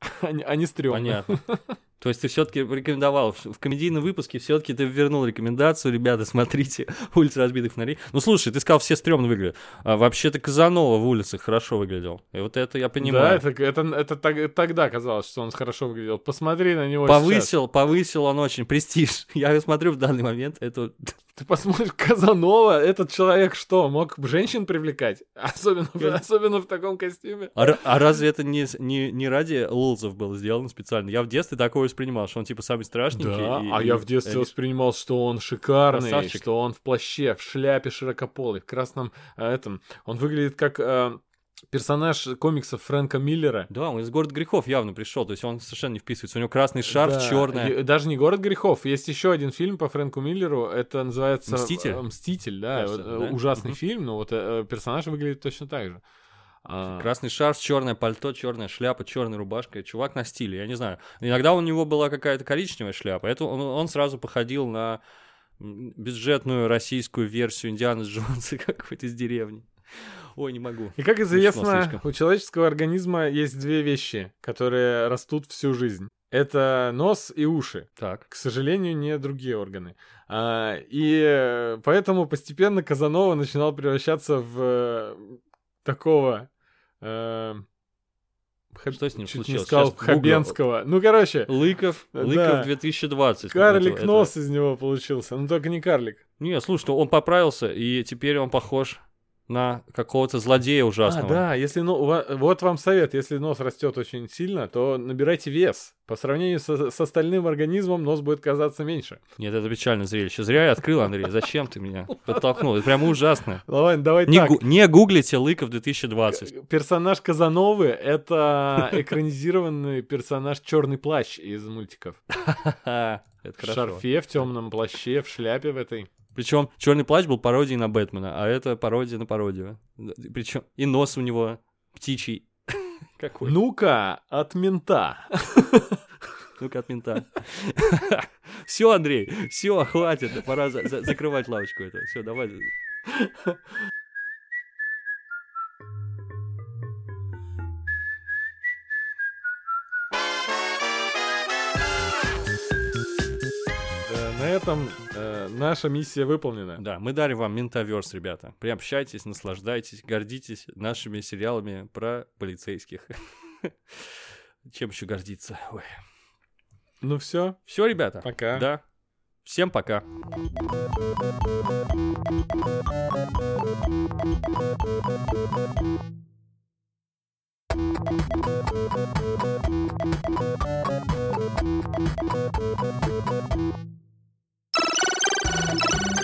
Они, 0.20 0.44
они 0.44 0.66
стрёмно. 0.66 1.24
Понятно. 1.26 1.40
То 1.98 2.08
есть 2.08 2.20
ты 2.20 2.28
все-таки 2.28 2.60
рекомендовал 2.60 3.32
в 3.32 3.58
комедийном 3.58 4.02
выпуске, 4.02 4.38
все-таки 4.38 4.72
ты 4.72 4.84
вернул 4.84 5.24
рекомендацию, 5.24 5.92
ребята, 5.92 6.24
смотрите 6.24 6.86
улицы 7.14 7.40
разбитых 7.40 7.72
фонарей. 7.72 7.98
Ну 8.12 8.20
слушай, 8.20 8.52
ты 8.52 8.60
сказал, 8.60 8.78
все 8.78 8.96
стрёмно 8.96 9.28
выглядят. 9.28 9.56
А 9.84 9.96
вообще-то 9.96 10.38
Казанова 10.38 10.98
в 10.98 11.06
улицах 11.06 11.42
хорошо 11.42 11.78
выглядел. 11.78 12.22
И 12.32 12.40
вот 12.40 12.56
это 12.56 12.78
я 12.78 12.88
понимаю. 12.88 13.40
Да, 13.40 13.50
это, 13.50 13.62
это, 13.62 13.80
это, 13.94 14.28
это 14.28 14.48
тогда 14.48 14.90
казалось, 14.90 15.28
что 15.28 15.42
он 15.42 15.50
хорошо 15.50 15.88
выглядел. 15.88 16.18
Посмотри 16.18 16.74
на 16.74 16.88
него 16.88 17.06
Повысил, 17.06 17.64
сейчас. 17.64 17.72
повысил 17.72 18.24
он 18.24 18.38
очень 18.38 18.64
престиж. 18.64 19.26
Я 19.34 19.60
смотрю 19.60 19.92
в 19.92 19.96
данный 19.96 20.22
момент, 20.22 20.56
это 20.60 20.92
ты 21.38 21.44
посмотришь, 21.44 21.92
Казанова, 21.96 22.82
этот 22.82 23.12
человек 23.12 23.54
что, 23.54 23.88
мог 23.88 24.14
женщин 24.18 24.66
привлекать? 24.66 25.22
Особенно, 25.34 25.88
в, 25.94 26.04
особенно 26.04 26.58
в 26.58 26.66
таком 26.66 26.98
костюме. 26.98 27.50
А, 27.54 27.78
а 27.84 27.98
разве 27.98 28.28
это 28.28 28.42
не, 28.42 28.66
не, 28.78 29.12
не 29.12 29.28
ради 29.28 29.66
лулзов 29.68 30.16
было 30.16 30.36
сделано 30.36 30.68
специально? 30.68 31.08
Я 31.10 31.22
в 31.22 31.28
детстве 31.28 31.56
такое 31.56 31.87
воспринимал, 31.88 32.28
что 32.28 32.38
он 32.38 32.44
типа 32.44 32.62
самый 32.62 32.84
страшненький. 32.84 33.30
Да, 33.30 33.60
и, 33.60 33.70
а 33.72 33.82
и, 33.82 33.86
я 33.86 33.96
в 33.96 34.04
детстве 34.04 34.34
и... 34.34 34.36
воспринимал, 34.36 34.92
что 34.92 35.24
он 35.26 35.40
шикарный, 35.40 36.10
Красавчик. 36.10 36.42
что 36.42 36.58
он 36.60 36.72
в 36.72 36.80
плаще, 36.80 37.34
в 37.34 37.42
шляпе 37.42 37.90
широкополой, 37.90 38.60
в 38.60 38.66
красном 38.66 39.12
э, 39.36 39.46
этом. 39.46 39.80
Он 40.04 40.16
выглядит 40.16 40.54
как... 40.54 40.78
Э, 40.80 41.18
персонаж 41.70 42.28
комиксов 42.38 42.82
Фрэнка 42.82 43.18
Миллера. 43.18 43.66
Да, 43.68 43.90
он 43.90 44.00
из 44.00 44.10
города 44.10 44.34
грехов 44.34 44.66
явно 44.66 44.92
пришел, 44.92 45.26
то 45.26 45.32
есть 45.32 45.44
он 45.44 45.60
совершенно 45.60 45.94
не 45.94 45.98
вписывается. 45.98 46.38
У 46.38 46.40
него 46.40 46.48
красный 46.48 46.82
шарф, 46.82 47.14
да, 47.14 47.28
черный. 47.28 47.82
Даже 47.82 48.08
не 48.08 48.16
город 48.16 48.40
грехов. 48.40 48.84
Есть 48.84 49.08
еще 49.08 49.32
один 49.32 49.50
фильм 49.50 49.78
по 49.78 49.88
Фрэнку 49.88 50.20
Миллеру. 50.20 50.66
Это 50.66 51.02
называется 51.02 51.54
Мститель. 51.54 51.94
Мститель, 51.96 52.60
да, 52.60 52.82
Кажется, 52.82 53.18
вот, 53.18 53.28
да? 53.28 53.34
ужасный 53.34 53.70
угу. 53.72 53.78
фильм, 53.78 54.04
но 54.04 54.16
вот 54.16 54.28
э, 54.30 54.64
персонаж 54.68 55.06
выглядит 55.06 55.40
точно 55.40 55.66
так 55.66 55.88
же. 55.88 56.02
А... 56.64 57.00
Красный 57.00 57.30
шарф, 57.30 57.58
черное 57.58 57.94
пальто, 57.94 58.32
черная 58.32 58.68
шляпа, 58.68 59.04
черная 59.04 59.38
рубашка. 59.38 59.82
Чувак 59.82 60.14
на 60.14 60.24
стиле, 60.24 60.58
я 60.58 60.66
не 60.66 60.74
знаю. 60.74 60.98
Иногда 61.20 61.54
у 61.54 61.60
него 61.60 61.84
была 61.84 62.10
какая-то 62.10 62.44
коричневая 62.44 62.92
шляпа. 62.92 63.26
Это 63.26 63.44
он, 63.44 63.60
он 63.60 63.88
сразу 63.88 64.18
походил 64.18 64.66
на 64.66 65.00
бюджетную 65.60 66.68
российскую 66.68 67.28
версию 67.28 67.72
Индианы 67.72 68.02
Джонса 68.02 68.58
какой-то 68.66 69.06
из 69.06 69.14
деревни. 69.14 69.64
Ой, 70.36 70.52
не 70.52 70.60
могу. 70.60 70.92
И 70.96 71.02
как 71.02 71.18
известно, 71.18 72.00
у 72.04 72.12
человеческого 72.12 72.66
организма 72.66 73.28
есть 73.28 73.58
две 73.58 73.82
вещи, 73.82 74.32
которые 74.40 75.08
растут 75.08 75.46
всю 75.46 75.74
жизнь. 75.74 76.08
Это 76.30 76.90
нос 76.94 77.32
и 77.34 77.46
уши. 77.46 77.88
Так. 77.98 78.28
К 78.28 78.34
сожалению, 78.34 78.96
не 78.96 79.18
другие 79.18 79.56
органы. 79.56 79.96
А, 80.28 80.76
и 80.78 81.78
поэтому 81.82 82.26
постепенно 82.26 82.82
Казанова 82.82 83.34
начинал 83.34 83.74
превращаться 83.74 84.38
в 84.38 84.56
э, 84.58 85.16
такого... 85.88 86.50
Э, 87.00 87.54
что 88.90 89.08
с 89.08 89.16
ним 89.16 89.26
Чуть 89.26 89.36
случилось? 89.36 89.62
не 89.62 89.66
сказал 89.66 89.86
Сейчас 89.86 90.00
Хабенского. 90.00 90.82
Ну, 90.84 91.00
короче. 91.00 91.46
Лыков, 91.48 92.06
Лыков 92.12 92.34
да. 92.36 92.64
2020. 92.64 93.50
Карлик 93.50 94.02
нос 94.02 94.32
это... 94.32 94.40
из 94.40 94.50
него 94.50 94.76
получился. 94.76 95.36
Ну, 95.36 95.48
только 95.48 95.68
не 95.68 95.80
карлик. 95.80 96.18
Не, 96.38 96.60
слушай, 96.60 96.90
он 96.90 97.08
поправился, 97.08 97.72
и 97.72 98.04
теперь 98.04 98.38
он 98.38 98.50
похож 98.50 99.00
на 99.48 99.82
какого-то 99.94 100.38
злодея 100.38 100.84
ужасного. 100.84 101.26
А, 101.26 101.28
да, 101.28 101.54
если 101.54 101.80
ну, 101.80 102.22
вот 102.36 102.62
вам 102.62 102.76
совет, 102.76 103.14
если 103.14 103.38
нос 103.38 103.60
растет 103.60 103.96
очень 103.96 104.28
сильно, 104.28 104.68
то 104.68 104.98
набирайте 104.98 105.50
вес. 105.50 105.94
По 106.06 106.16
сравнению 106.16 106.58
со, 106.58 106.90
с 106.90 107.00
остальным 107.00 107.46
организмом 107.46 108.02
нос 108.02 108.20
будет 108.20 108.40
казаться 108.40 108.84
меньше. 108.84 109.20
Нет, 109.36 109.52
это 109.52 109.68
печальное 109.68 110.06
зрелище. 110.06 110.42
Зря 110.42 110.66
я 110.66 110.72
открыл, 110.72 111.00
Андрей. 111.00 111.26
Зачем 111.28 111.66
ты 111.66 111.80
меня 111.80 112.06
подтолкнул? 112.26 112.76
Это 112.76 112.84
прямо 112.84 113.08
ужасно. 113.08 113.62
Давай, 113.66 113.96
давай 113.96 114.26
не, 114.26 114.38
так. 114.38 114.48
Гу- 114.48 114.58
не 114.62 114.86
гуглите 114.86 115.36
Лыков 115.38 115.70
2020. 115.70 116.68
Персонаж 116.68 117.20
Казановы— 117.20 117.86
это 117.86 118.88
экранизированный 118.92 120.02
персонаж 120.02 120.60
Черный 120.60 120.98
плащ 120.98 121.38
из 121.38 121.64
мультиков. 121.66 122.16
В 123.44 123.64
шарфе, 123.64 124.20
в 124.20 124.26
темном 124.26 124.68
плаще, 124.68 125.22
в 125.22 125.28
шляпе 125.28 125.72
в 125.72 125.76
этой. 125.76 126.08
Причем 126.38 126.70
Черный 126.78 127.02
плащ 127.04 127.26
был 127.26 127.36
пародией 127.36 127.80
на 127.80 127.88
Бэтмена, 127.88 128.40
а 128.40 128.46
это 128.46 128.76
пародия 128.76 129.18
на 129.18 129.26
пародию. 129.26 129.80
Причем 130.32 130.62
и 130.76 130.86
нос 130.86 131.18
у 131.18 131.20
него 131.20 131.58
птичий. 131.92 132.48
Какой? 133.18 133.50
Ну-ка, 133.50 134.20
от 134.28 134.54
мента. 134.54 135.18
Ну-ка, 136.60 136.78
от 136.78 136.88
мента. 136.88 137.26
Все, 138.66 138.92
Андрей, 138.92 139.48
все, 139.50 139.84
хватит, 139.84 140.44
пора 140.44 140.70
за 140.70 140.86
за 140.86 141.02
закрывать 141.02 141.48
лавочку 141.48 141.82
эту. 141.82 141.98
Все, 142.06 142.22
давай. 142.22 142.52
Этом 154.68 154.90
э, 155.14 155.48
наша 155.48 155.88
миссия 155.88 156.26
выполнена. 156.26 156.76
Да, 156.78 156.98
мы 156.98 157.14
дали 157.14 157.32
вам 157.32 157.54
ментаверс, 157.56 158.12
ребята. 158.12 158.52
Приобщайтесь, 158.58 159.24
наслаждайтесь, 159.24 160.02
гордитесь 160.04 160.66
нашими 160.74 161.22
сериалами 161.22 161.88
про 161.94 162.26
полицейских. 162.38 163.00
Чем 164.72 164.90
еще 164.90 165.06
гордиться? 165.06 165.58
Ой. 165.72 165.84
Ну 167.00 167.16
все. 167.16 167.56
Все, 167.64 167.86
ребята. 167.86 168.20
Пока. 168.20 168.58
Да. 168.58 168.82
Всем 169.42 169.70
пока. 169.70 170.02
Thank 183.40 183.74
you. 183.74 183.88
Thank 185.68 186.16
you. 186.16 186.17